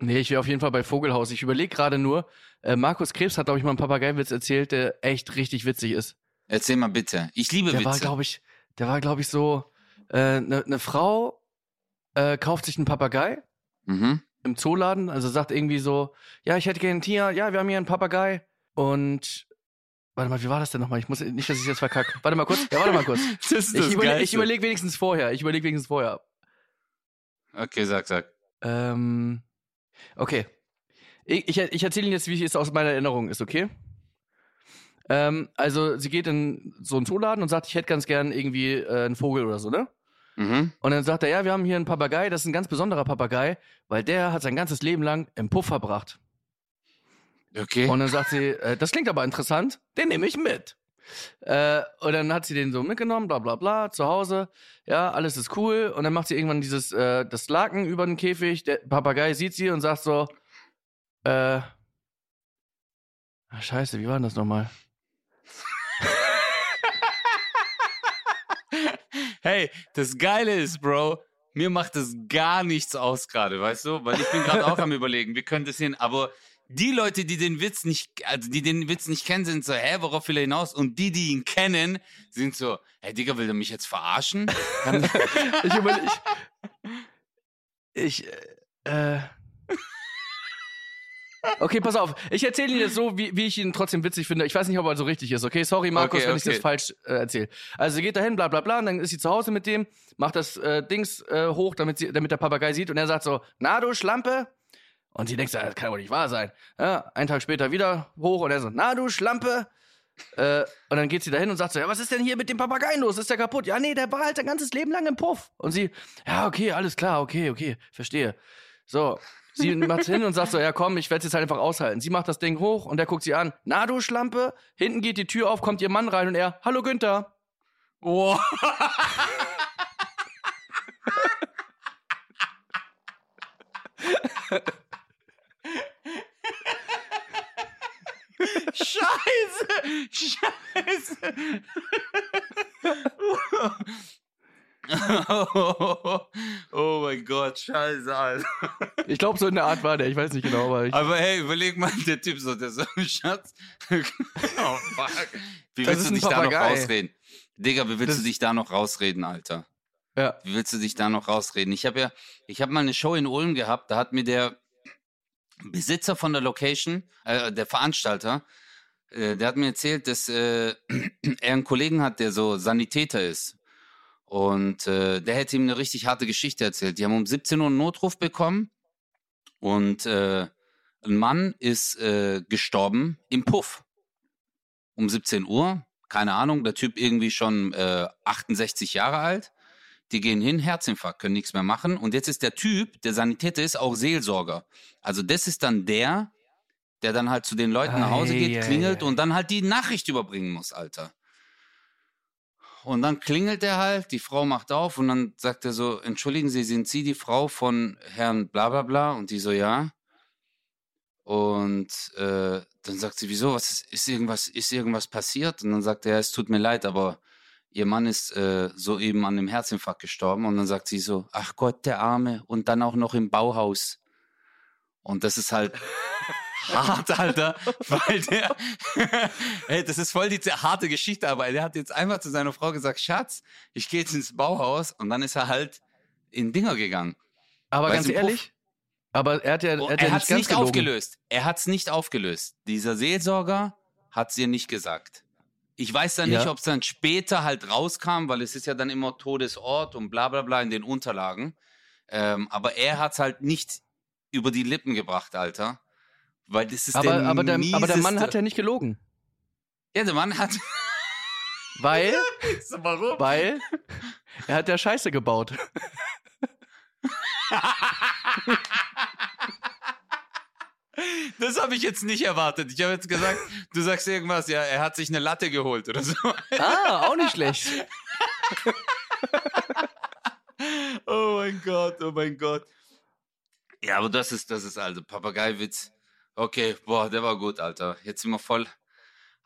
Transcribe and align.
Nee, 0.00 0.18
ich 0.18 0.30
wäre 0.30 0.40
auf 0.40 0.46
jeden 0.46 0.60
Fall 0.60 0.70
bei 0.70 0.82
Vogelhaus. 0.82 1.30
Ich 1.30 1.42
überlege 1.42 1.74
gerade 1.74 1.98
nur, 1.98 2.26
äh, 2.62 2.76
Markus 2.76 3.12
Krebs 3.12 3.36
hat, 3.38 3.46
glaube 3.46 3.58
ich, 3.58 3.64
mal 3.64 3.70
einen 3.70 3.78
Papageiwitz 3.78 4.30
erzählt, 4.30 4.72
der 4.72 5.04
echt 5.04 5.36
richtig 5.36 5.64
witzig 5.64 5.92
ist. 5.92 6.16
Erzähl 6.46 6.76
mal 6.76 6.88
bitte. 6.88 7.30
Ich 7.34 7.50
liebe 7.52 7.70
Der 7.70 7.84
war, 7.84 7.92
Witze. 7.92 8.02
glaube 8.02 8.22
ich, 8.22 8.40
der 8.78 8.88
war, 8.88 9.00
glaube 9.00 9.20
ich, 9.20 9.28
so, 9.28 9.64
eine 10.08 10.40
ne 10.40 10.64
ne 10.66 10.78
Frau 10.78 11.42
äh, 12.14 12.38
kauft 12.38 12.64
sich 12.64 12.76
einen 12.78 12.86
Papagei 12.86 13.42
mhm. 13.84 14.22
im 14.44 14.56
Zooladen, 14.56 15.10
also 15.10 15.28
sagt 15.28 15.50
irgendwie 15.50 15.78
so, 15.78 16.14
ja, 16.44 16.56
ich 16.56 16.66
hätte 16.66 16.80
gerne 16.80 17.00
ein 17.00 17.02
Tier, 17.02 17.30
ja, 17.30 17.52
wir 17.52 17.60
haben 17.60 17.68
hier 17.68 17.76
einen 17.76 17.86
Papagei 17.86 18.46
und 18.74 19.46
warte 20.18 20.30
mal, 20.30 20.42
wie 20.42 20.48
war 20.48 20.58
das 20.58 20.72
denn 20.72 20.80
nochmal? 20.80 20.98
Ich 20.98 21.08
muss 21.08 21.20
nicht, 21.20 21.48
dass 21.48 21.58
ich 21.58 21.66
jetzt 21.66 21.78
verkacke. 21.78 22.18
Warte 22.22 22.36
mal 22.36 22.44
kurz, 22.44 22.66
ja, 22.72 22.78
warte 22.80 22.92
mal 22.92 23.04
kurz. 23.04 23.20
Das 23.40 23.52
ist 23.52 23.74
Ich, 23.74 23.92
überle 23.92 24.20
ich 24.20 24.34
überlege 24.34 24.62
wenigstens 24.62 24.96
vorher, 24.96 25.32
ich 25.32 25.42
überlege 25.42 25.64
wenigstens 25.64 25.86
vorher. 25.86 26.20
Okay, 27.54 27.84
sag, 27.84 28.06
sag. 28.06 28.26
Ähm, 28.60 29.42
okay. 30.16 30.46
Ich, 31.24 31.48
ich, 31.48 31.58
ich 31.58 31.84
erzähle 31.84 32.06
Ihnen 32.06 32.12
jetzt, 32.12 32.26
wie 32.26 32.42
es 32.42 32.56
aus 32.56 32.72
meiner 32.72 32.90
Erinnerung 32.90 33.28
ist, 33.28 33.40
okay? 33.40 33.68
Ähm, 35.08 35.48
also 35.56 35.96
sie 35.98 36.10
geht 36.10 36.26
in 36.26 36.74
so 36.82 36.96
einen 36.96 37.06
Zooladen 37.06 37.42
und 37.42 37.48
sagt, 37.48 37.66
ich 37.66 37.74
hätte 37.74 37.86
ganz 37.86 38.06
gern 38.06 38.32
irgendwie 38.32 38.74
äh, 38.74 39.06
einen 39.06 39.16
Vogel 39.16 39.46
oder 39.46 39.58
so, 39.58 39.70
ne? 39.70 39.88
Mhm. 40.36 40.72
Und 40.80 40.90
dann 40.90 41.04
sagt 41.04 41.22
er, 41.22 41.28
ja, 41.28 41.44
wir 41.44 41.52
haben 41.52 41.64
hier 41.64 41.76
einen 41.76 41.84
Papagei, 41.84 42.28
das 42.28 42.42
ist 42.42 42.46
ein 42.46 42.52
ganz 42.52 42.68
besonderer 42.68 43.04
Papagei, 43.04 43.56
weil 43.88 44.04
der 44.04 44.32
hat 44.32 44.42
sein 44.42 44.56
ganzes 44.56 44.82
Leben 44.82 45.02
lang 45.02 45.28
im 45.36 45.48
Puff 45.48 45.66
verbracht. 45.66 46.18
Okay. 47.56 47.88
Und 47.88 48.00
dann 48.00 48.08
sagt 48.08 48.30
sie, 48.30 48.48
äh, 48.48 48.76
das 48.76 48.90
klingt 48.90 49.08
aber 49.08 49.24
interessant, 49.24 49.80
den 49.96 50.08
nehme 50.08 50.26
ich 50.26 50.36
mit. 50.36 50.76
Äh, 51.40 51.82
und 52.00 52.12
dann 52.12 52.32
hat 52.32 52.46
sie 52.46 52.54
den 52.54 52.72
so 52.72 52.82
mitgenommen, 52.82 53.28
bla 53.28 53.38
bla 53.38 53.56
bla, 53.56 53.90
zu 53.90 54.04
Hause. 54.04 54.48
Ja, 54.84 55.10
alles 55.10 55.36
ist 55.36 55.56
cool. 55.56 55.92
Und 55.96 56.04
dann 56.04 56.12
macht 56.12 56.28
sie 56.28 56.34
irgendwann 56.34 56.60
dieses, 56.60 56.92
äh, 56.92 57.24
das 57.26 57.48
Laken 57.48 57.86
über 57.86 58.06
den 58.06 58.16
Käfig. 58.16 58.64
Der 58.64 58.76
Papagei 58.76 59.32
sieht 59.34 59.54
sie 59.54 59.70
und 59.70 59.80
sagt 59.80 60.02
so, 60.02 60.28
äh, 61.24 61.30
ah, 61.30 61.64
scheiße, 63.60 63.98
wie 63.98 64.06
war 64.06 64.14
denn 64.14 64.24
das 64.24 64.36
nochmal? 64.36 64.70
Hey, 69.40 69.70
das 69.94 70.18
Geile 70.18 70.56
ist, 70.56 70.80
Bro, 70.80 71.22
mir 71.54 71.70
macht 71.70 71.96
das 71.96 72.14
gar 72.28 72.64
nichts 72.64 72.94
aus 72.96 73.28
gerade, 73.28 73.60
weißt 73.60 73.84
du? 73.84 74.04
Weil 74.04 74.20
ich 74.20 74.30
bin 74.30 74.42
gerade 74.42 74.66
auch 74.66 74.78
am 74.78 74.92
überlegen, 74.92 75.34
wie 75.36 75.42
könnte 75.42 75.70
es 75.70 75.78
hin, 75.78 75.94
aber 75.94 76.30
die 76.68 76.92
Leute, 76.92 77.24
die 77.24 77.38
den 77.38 77.60
Witz 77.60 77.84
nicht, 77.84 78.10
also 78.26 78.50
die 78.50 78.62
den 78.62 78.88
Witz 78.88 79.08
nicht 79.08 79.24
kennen, 79.24 79.44
sind 79.44 79.64
so, 79.64 79.72
hä, 79.72 79.96
worauf 80.00 80.28
will 80.28 80.36
er 80.36 80.42
hinaus? 80.42 80.74
Und 80.74 80.98
die, 80.98 81.10
die 81.10 81.28
ihn 81.28 81.44
kennen, 81.44 81.98
sind 82.30 82.54
so, 82.54 82.78
hey 83.00 83.14
Digga, 83.14 83.36
will 83.36 83.46
der 83.46 83.54
mich 83.54 83.70
jetzt 83.70 83.86
verarschen? 83.86 84.50
Ich 85.64 85.74
überlege, 85.74 86.06
ich, 87.94 88.24
ich, 88.24 88.26
äh, 88.84 89.20
Okay, 91.60 91.80
pass 91.80 91.96
auf. 91.96 92.14
Ich 92.30 92.44
erzähle 92.44 92.72
Ihnen 92.72 92.80
jetzt 92.80 92.94
so, 92.94 93.16
wie, 93.16 93.34
wie 93.36 93.46
ich 93.46 93.58
ihn 93.58 93.72
trotzdem 93.72 94.02
witzig 94.02 94.26
finde. 94.26 94.44
Ich 94.44 94.54
weiß 94.54 94.68
nicht, 94.68 94.78
ob 94.78 94.86
er 94.86 94.96
so 94.96 95.04
richtig 95.04 95.32
ist, 95.32 95.44
okay? 95.44 95.62
Sorry, 95.62 95.90
Markus, 95.90 96.20
Okay, 96.20 96.28
wenn 96.28 96.36
ich 96.36 96.42
das 96.42 96.58
falsch 96.58 96.94
äh, 97.04 97.14
erzähle. 97.14 97.48
Also 97.76 97.96
sie 97.96 98.02
geht 98.02 98.16
dahin, 98.16 98.36
bla 98.36 98.48
bla 98.48 98.60
bla, 98.60 98.80
und 98.80 98.86
dann 98.86 99.00
ist 99.00 99.10
sie 99.10 99.18
zu 99.18 99.30
Hause 99.30 99.50
mit 99.50 99.66
dem, 99.66 99.86
macht 100.16 100.36
das 100.36 100.56
äh, 100.56 100.82
Dings 100.86 101.22
äh, 101.28 101.48
hoch, 101.48 101.74
damit, 101.74 101.98
sie, 101.98 102.12
damit 102.12 102.30
der 102.30 102.36
Papagei 102.36 102.72
sieht, 102.72 102.90
und 102.90 102.96
er 102.96 103.06
sagt 103.06 103.22
so, 103.24 103.40
na 103.58 103.80
du 103.80 103.94
Schlampe? 103.94 104.48
Und 105.18 105.28
sie 105.28 105.36
denkt, 105.36 105.52
das 105.52 105.74
kann 105.74 105.90
wohl 105.90 105.98
nicht 105.98 106.10
wahr 106.10 106.28
sein. 106.28 106.52
Ja, 106.78 107.10
einen 107.12 107.26
Tag 107.26 107.42
später 107.42 107.72
wieder 107.72 108.12
hoch, 108.16 108.42
und 108.42 108.52
er 108.52 108.60
so, 108.60 108.70
na 108.72 108.94
du 108.94 109.08
Schlampe? 109.08 109.66
Äh, 110.36 110.60
und 110.90 110.96
dann 110.96 111.08
geht 111.08 111.24
sie 111.24 111.32
dahin 111.32 111.50
und 111.50 111.56
sagt 111.56 111.72
so, 111.72 111.80
ja, 111.80 111.88
was 111.88 111.98
ist 111.98 112.12
denn 112.12 112.22
hier 112.22 112.36
mit 112.36 112.48
dem 112.48 112.56
Papageien 112.56 113.00
los? 113.00 113.18
Ist 113.18 113.28
der 113.28 113.36
kaputt? 113.36 113.66
Ja, 113.66 113.80
nee, 113.80 113.94
der 113.94 114.10
war 114.12 114.20
halt 114.20 114.36
sein 114.36 114.46
ganzes 114.46 114.70
Leben 114.70 114.92
lang 114.92 115.08
im 115.08 115.16
Puff. 115.16 115.50
Und 115.56 115.72
sie, 115.72 115.90
ja, 116.24 116.46
okay, 116.46 116.70
alles 116.70 116.94
klar, 116.94 117.20
okay, 117.20 117.50
okay, 117.50 117.76
verstehe. 117.90 118.36
So, 118.86 119.18
sie 119.54 119.74
macht 119.74 120.04
hin 120.04 120.22
und 120.22 120.34
sagt 120.34 120.52
so, 120.52 120.60
ja 120.60 120.70
komm, 120.70 120.96
ich 120.98 121.10
werde 121.10 121.24
jetzt 121.24 121.34
halt 121.34 121.42
einfach 121.42 121.58
aushalten. 121.58 122.00
Sie 122.00 122.10
macht 122.10 122.28
das 122.28 122.38
Ding 122.38 122.60
hoch 122.60 122.86
und 122.86 123.00
er 123.00 123.06
guckt 123.06 123.24
sie 123.24 123.34
an. 123.34 123.52
Na 123.64 123.86
du 123.86 124.00
Schlampe, 124.00 124.54
hinten 124.76 125.00
geht 125.00 125.18
die 125.18 125.26
Tür 125.26 125.50
auf, 125.50 125.62
kommt 125.62 125.82
ihr 125.82 125.88
Mann 125.88 126.08
rein 126.08 126.28
und 126.28 126.36
er, 126.36 126.60
hallo 126.62 126.82
Günther. 126.82 127.34
Oh. 128.00 128.38
Scheiße! 138.72 139.68
Scheiße! 140.10 141.16
oh 146.72 147.00
mein 147.02 147.24
Gott, 147.24 147.58
scheiße, 147.58 148.14
Alter. 148.14 148.46
Ich 149.06 149.18
glaube, 149.18 149.38
so 149.38 149.46
in 149.48 149.54
der 149.54 149.64
Art 149.64 149.82
war 149.82 149.96
der, 149.98 150.08
ich 150.08 150.16
weiß 150.16 150.32
nicht 150.32 150.44
genau, 150.44 150.66
aber 150.66 150.86
ich, 150.86 150.94
Aber 150.94 151.16
hey, 151.16 151.40
überleg 151.40 151.76
mal, 151.76 151.92
der 152.06 152.20
Typ 152.20 152.38
so, 152.40 152.54
der 152.54 152.70
so, 152.70 152.84
Schatz. 152.98 153.54
oh 153.90 154.76
fuck. 154.94 155.28
Wie 155.74 155.86
willst 155.86 156.04
du 156.06 156.08
ein 156.10 156.14
dich 156.14 156.22
da 156.22 156.28
noch 156.42 156.50
Papagei. 156.50 156.68
rausreden? 156.80 157.14
Digga, 157.56 157.84
wie 157.88 157.98
willst 157.98 158.10
Das- 158.10 158.18
du 158.18 158.24
dich 158.24 158.38
da 158.38 158.52
noch 158.52 158.70
rausreden, 158.70 159.24
Alter? 159.24 159.66
ja. 160.16 160.38
Wie 160.44 160.54
willst 160.54 160.72
du 160.72 160.78
dich 160.78 160.94
da 160.94 161.08
noch 161.08 161.28
rausreden? 161.28 161.72
Ich 161.72 161.86
habe 161.86 162.00
ja, 162.00 162.12
ich 162.46 162.60
habe 162.62 162.72
mal 162.72 162.80
eine 162.80 162.94
Show 162.94 163.14
in 163.14 163.26
Ulm 163.26 163.54
gehabt, 163.54 163.90
da 163.90 163.96
hat 163.96 164.12
mir 164.12 164.24
der 164.24 164.58
Besitzer 165.64 166.16
von 166.16 166.32
der 166.32 166.42
Location, 166.42 167.04
äh, 167.24 167.52
der 167.52 167.66
Veranstalter, 167.66 168.44
äh, 169.10 169.36
der 169.36 169.48
hat 169.48 169.56
mir 169.56 169.66
erzählt, 169.66 170.06
dass 170.06 170.28
äh, 170.28 170.74
er 171.40 171.52
einen 171.52 171.64
Kollegen 171.64 172.02
hat, 172.02 172.20
der 172.20 172.32
so 172.32 172.56
Sanitäter 172.56 173.26
ist. 173.26 173.56
Und 174.24 174.86
äh, 174.86 175.20
der 175.20 175.34
hätte 175.34 175.56
ihm 175.56 175.62
eine 175.62 175.78
richtig 175.78 176.06
harte 176.06 176.26
Geschichte 176.26 176.64
erzählt. 176.64 176.98
Die 176.98 177.04
haben 177.04 177.16
um 177.16 177.24
17 177.24 177.60
Uhr 177.60 177.66
einen 177.66 177.78
Notruf 177.78 178.18
bekommen 178.18 178.70
und 179.58 180.04
äh, 180.04 180.46
ein 181.04 181.16
Mann 181.16 181.54
ist 181.58 181.98
äh, 181.98 182.42
gestorben 182.48 183.18
im 183.28 183.44
Puff. 183.44 183.84
Um 184.94 185.08
17 185.08 185.46
Uhr, 185.46 185.86
keine 186.08 186.34
Ahnung, 186.34 186.64
der 186.64 186.74
Typ 186.74 186.98
irgendwie 186.98 187.30
schon 187.30 187.72
äh, 187.72 188.08
68 188.24 188.94
Jahre 188.94 189.18
alt. 189.18 189.52
Die 190.12 190.20
gehen 190.20 190.40
hin, 190.40 190.58
Herzinfarkt, 190.58 191.20
können 191.20 191.34
nichts 191.34 191.52
mehr 191.52 191.62
machen. 191.62 191.96
Und 191.96 192.14
jetzt 192.14 192.28
ist 192.28 192.42
der 192.42 192.54
Typ, 192.54 193.00
der 193.02 193.12
Sanitäter 193.14 193.62
ist, 193.62 193.78
auch 193.78 193.94
Seelsorger. 193.94 194.66
Also 195.02 195.22
das 195.22 195.46
ist 195.46 195.62
dann 195.62 195.84
der, 195.86 196.32
der 197.02 197.12
dann 197.12 197.30
halt 197.30 197.46
zu 197.46 197.54
den 197.54 197.70
Leuten 197.70 198.00
nach 198.00 198.10
Hause 198.10 198.34
geht, 198.34 198.64
klingelt 198.64 199.02
und 199.02 199.16
dann 199.16 199.34
halt 199.34 199.50
die 199.50 199.62
Nachricht 199.62 200.08
überbringen 200.08 200.50
muss, 200.50 200.72
Alter. 200.72 201.12
und 202.84 203.02
dann 203.02 203.20
klingelt 203.20 203.62
er 203.62 203.76
halt, 203.76 204.12
die 204.12 204.18
Frau 204.18 204.44
macht 204.46 204.72
auf 204.72 204.98
und 204.98 205.08
dann 205.08 205.34
sagt 205.36 205.64
er 205.64 205.72
so, 205.72 206.00
entschuldigen 206.00 206.48
Sie, 206.48 206.64
sind 206.64 206.88
Sie 206.88 207.02
die 207.02 207.14
Frau 207.14 207.48
von 207.48 207.98
Herrn 208.14 208.48
bla 208.48 208.68
bla 208.70 208.82
bla? 208.82 209.12
Und 209.12 209.30
die 209.30 209.38
so, 209.38 209.50
ja. 209.52 209.90
Und 211.24 211.92
äh, 212.16 212.60
dann 212.82 212.98
sagt 212.98 213.18
sie, 213.18 213.28
wieso, 213.28 213.52
was 213.52 213.70
ist, 213.70 213.92
ist, 213.92 214.08
irgendwas, 214.08 214.48
ist 214.48 214.72
irgendwas 214.72 215.06
passiert? 215.06 215.62
Und 215.62 215.72
dann 215.72 215.82
sagt 215.82 216.06
er, 216.06 216.18
es 216.18 216.30
tut 216.32 216.48
mir 216.48 216.56
leid, 216.58 216.86
aber 216.86 217.20
ihr 217.70 217.86
Mann 217.86 218.06
ist 218.06 218.34
äh, 218.36 218.70
soeben 218.74 219.24
an 219.24 219.38
einem 219.38 219.48
Herzinfarkt 219.48 220.00
gestorben. 220.00 220.46
Und 220.46 220.56
dann 220.56 220.66
sagt 220.66 220.88
sie 220.88 220.98
so, 220.98 221.26
ach 221.32 221.56
Gott, 221.56 221.86
der 221.86 222.00
Arme. 222.00 222.42
Und 222.46 222.68
dann 222.68 222.82
auch 222.82 222.94
noch 222.94 223.14
im 223.14 223.30
Bauhaus. 223.30 224.00
Und 225.02 225.24
das 225.24 225.38
ist 225.38 225.52
halt 225.52 225.74
hart, 226.68 227.18
Alter, 227.18 227.56
weil 227.88 228.20
der, 228.22 228.54
ey, 229.68 229.84
das 229.84 229.98
ist 229.98 230.12
voll 230.12 230.28
die 230.28 230.38
harte 230.38 230.88
Geschichte, 230.88 231.28
aber 231.28 231.50
der 231.50 231.62
hat 231.62 231.76
jetzt 231.76 231.92
einfach 231.92 232.18
zu 232.18 232.30
seiner 232.30 232.52
Frau 232.52 232.72
gesagt, 232.72 233.00
Schatz, 233.00 233.42
ich 233.72 233.88
gehe 233.88 234.00
jetzt 234.00 234.14
ins 234.14 234.36
Bauhaus 234.36 234.92
und 234.92 235.08
dann 235.08 235.22
ist 235.22 235.36
er 235.36 235.48
halt 235.48 235.80
in 236.30 236.52
Dinger 236.52 236.76
gegangen. 236.76 237.16
Aber 237.70 237.90
ganz 237.90 238.08
ehrlich, 238.08 238.52
aber 239.12 239.42
er 239.44 239.54
hat 239.54 239.62
ja, 239.62 239.70
er 239.70 239.80
Oh, 239.80 239.90
hat 239.90 240.02
er 240.02 240.08
ja 240.08 240.14
nicht 240.14 240.30
nicht 240.30 240.54
aufgelöst. 240.54 241.18
Er 241.28 241.44
hat 241.44 241.58
es 241.58 241.66
nicht 241.66 241.90
aufgelöst. 241.90 242.56
Dieser 242.66 242.96
Seelsorger 242.96 243.76
hat 244.10 244.30
es 244.30 244.38
ihr 244.38 244.48
nicht 244.48 244.68
gesagt. 244.68 245.24
Ich 245.80 245.94
weiß 245.94 246.16
dann 246.16 246.30
nicht, 246.30 246.44
Ja. 246.44 246.50
ob 246.50 246.58
es 246.58 246.64
dann 246.64 246.82
später 246.82 247.44
halt 247.44 247.70
rauskam, 247.70 248.28
weil 248.28 248.42
es 248.42 248.56
ist 248.56 248.66
ja 248.66 248.74
dann 248.74 248.90
immer 248.90 249.16
Todesort 249.16 249.94
und 249.94 250.10
bla 250.10 250.28
bla 250.28 250.42
bla 250.42 250.60
in 250.60 250.70
den 250.70 250.82
Unterlagen. 250.82 251.56
Ähm, 252.08 252.48
aber 252.50 252.76
er 252.76 252.98
hat 252.98 253.12
es 253.12 253.20
halt 253.20 253.42
nicht 253.42 253.80
über 254.32 254.50
die 254.50 254.64
Lippen 254.64 254.94
gebracht, 254.94 255.36
Alter. 255.36 255.80
Weil 256.48 256.66
das 256.66 256.88
ist 256.88 256.96
Aber, 256.96 257.18
der 257.18 257.28
aber, 257.28 257.44
der, 257.44 257.60
aber 257.72 257.86
der 257.86 257.98
Mann 257.98 258.18
hat 258.18 258.34
ja 258.34 258.42
nicht 258.42 258.56
gelogen. 258.56 258.98
Ja, 259.94 260.02
der 260.02 260.14
Mann 260.14 260.36
hat. 260.36 260.50
Weil, 261.80 262.12
Warum? 262.78 263.20
weil, 263.20 263.60
er 264.48 264.56
hat 264.56 264.68
ja 264.68 264.76
Scheiße 264.76 265.12
gebaut. 265.12 265.52
Das 271.38 271.60
habe 271.60 271.74
ich 271.74 271.82
jetzt 271.82 272.02
nicht 272.02 272.24
erwartet. 272.24 272.72
Ich 272.72 272.80
habe 272.82 272.92
jetzt 272.92 273.08
gesagt, 273.08 273.38
du 273.72 273.80
sagst 273.80 274.08
irgendwas, 274.08 274.48
ja, 274.48 274.62
er 274.62 274.80
hat 274.80 274.96
sich 274.96 275.08
eine 275.08 275.18
Latte 275.20 275.50
geholt 275.50 275.88
oder 275.88 276.02
so. 276.02 276.14
Ah, 276.58 277.06
auch 277.06 277.16
nicht 277.16 277.32
schlecht. 277.32 277.68
Oh 281.06 281.36
mein 281.36 281.62
Gott, 281.64 282.02
oh 282.02 282.10
mein 282.10 282.36
Gott. 282.36 282.66
Ja, 283.82 283.98
aber 283.98 284.08
das 284.08 284.32
ist, 284.32 284.50
das 284.50 284.64
ist 284.64 284.76
also 284.76 285.02
Papageiwitz. 285.02 285.92
Okay, 286.34 286.76
boah, 286.84 287.08
der 287.08 287.22
war 287.22 287.38
gut, 287.38 287.60
Alter. 287.60 287.96
Jetzt 288.02 288.22
sind 288.22 288.32
wir 288.32 288.38
voll 288.38 288.66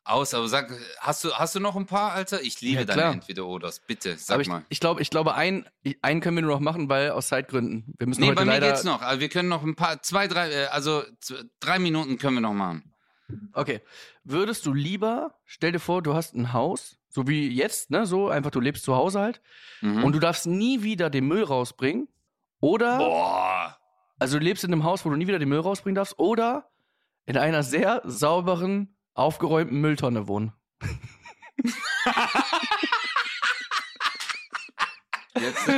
aus. 0.04 0.34
Aber 0.34 0.48
sag, 0.48 0.72
hast 0.98 1.24
du, 1.24 1.32
hast 1.32 1.54
du 1.54 1.60
noch 1.60 1.76
ein 1.76 1.86
paar, 1.86 2.12
Alter? 2.12 2.40
Ich 2.42 2.60
liebe 2.60 2.80
Ja, 2.80 2.84
deine. 2.86 3.04
Entweder-Oders. 3.12 3.80
Bitte, 3.86 4.16
sag 4.18 4.34
Aber 4.34 4.42
ich, 4.42 4.48
mal. 4.48 4.64
ich 4.68 4.80
glaube, 4.80 5.00
ich 5.02 5.10
glaube, 5.10 5.34
ein, 5.34 5.68
einen 6.02 6.20
können 6.20 6.36
wir 6.36 6.42
nur 6.42 6.52
noch 6.52 6.60
machen, 6.60 6.88
weil 6.88 7.10
aus 7.10 7.28
Zeitgründen. 7.28 7.94
Wir 7.98 8.06
müssen 8.06 8.20
Nee, 8.20 8.28
heute 8.28 8.36
bei 8.36 8.44
mir 8.44 8.50
leider. 8.52 8.68
geht's 8.68 8.84
noch. 8.84 9.02
Also 9.02 9.20
wir 9.20 9.28
können 9.28 9.48
noch 9.48 9.62
ein 9.62 9.74
paar, 9.76 10.02
zwei, 10.02 10.26
drei, 10.28 10.50
äh, 10.50 10.66
also 10.66 11.02
drei 11.60 11.78
Minuten 11.78 12.18
können 12.18 12.34
wir 12.36 12.40
noch 12.40 12.52
machen. 12.54 12.92
Okay. 13.54 13.80
Würdest 14.24 14.66
du 14.66 14.72
lieber, 14.74 15.34
stell 15.46 15.72
dir 15.72 15.78
vor, 15.80 16.02
du 16.02 16.14
hast 16.14 16.34
ein 16.34 16.52
Haus, 16.52 16.98
so 17.08 17.26
wie 17.26 17.48
jetzt, 17.48 17.90
ne, 17.90 18.04
so 18.06 18.28
einfach 18.28 18.50
du 18.50 18.60
lebst 18.60 18.84
zu 18.84 18.94
Hause 18.94 19.20
halt 19.20 19.40
Mhm. 19.80 20.04
und 20.04 20.12
du 20.14 20.18
darfst 20.20 20.46
nie 20.46 20.82
wieder 20.82 21.10
den 21.10 21.26
Müll 21.26 21.42
rausbringen 21.42 22.08
oder 22.60 22.98
boah. 22.98 23.76
also 24.18 24.38
du 24.38 24.44
lebst 24.44 24.62
in 24.64 24.72
einem 24.72 24.84
Haus, 24.84 25.04
wo 25.04 25.10
du 25.10 25.16
nie 25.16 25.26
wieder 25.26 25.38
den 25.40 25.48
Müll 25.48 25.58
rausbringen 25.60 25.94
darfst 25.96 26.18
oder 26.18 26.68
in 27.26 27.36
einer 27.36 27.62
sehr 27.64 28.00
sauberen, 28.04 28.94
aufgeräumten 29.14 29.80
Mülltonne 29.80 30.28
wohnen. 30.28 30.52
Jetzt. 35.34 35.68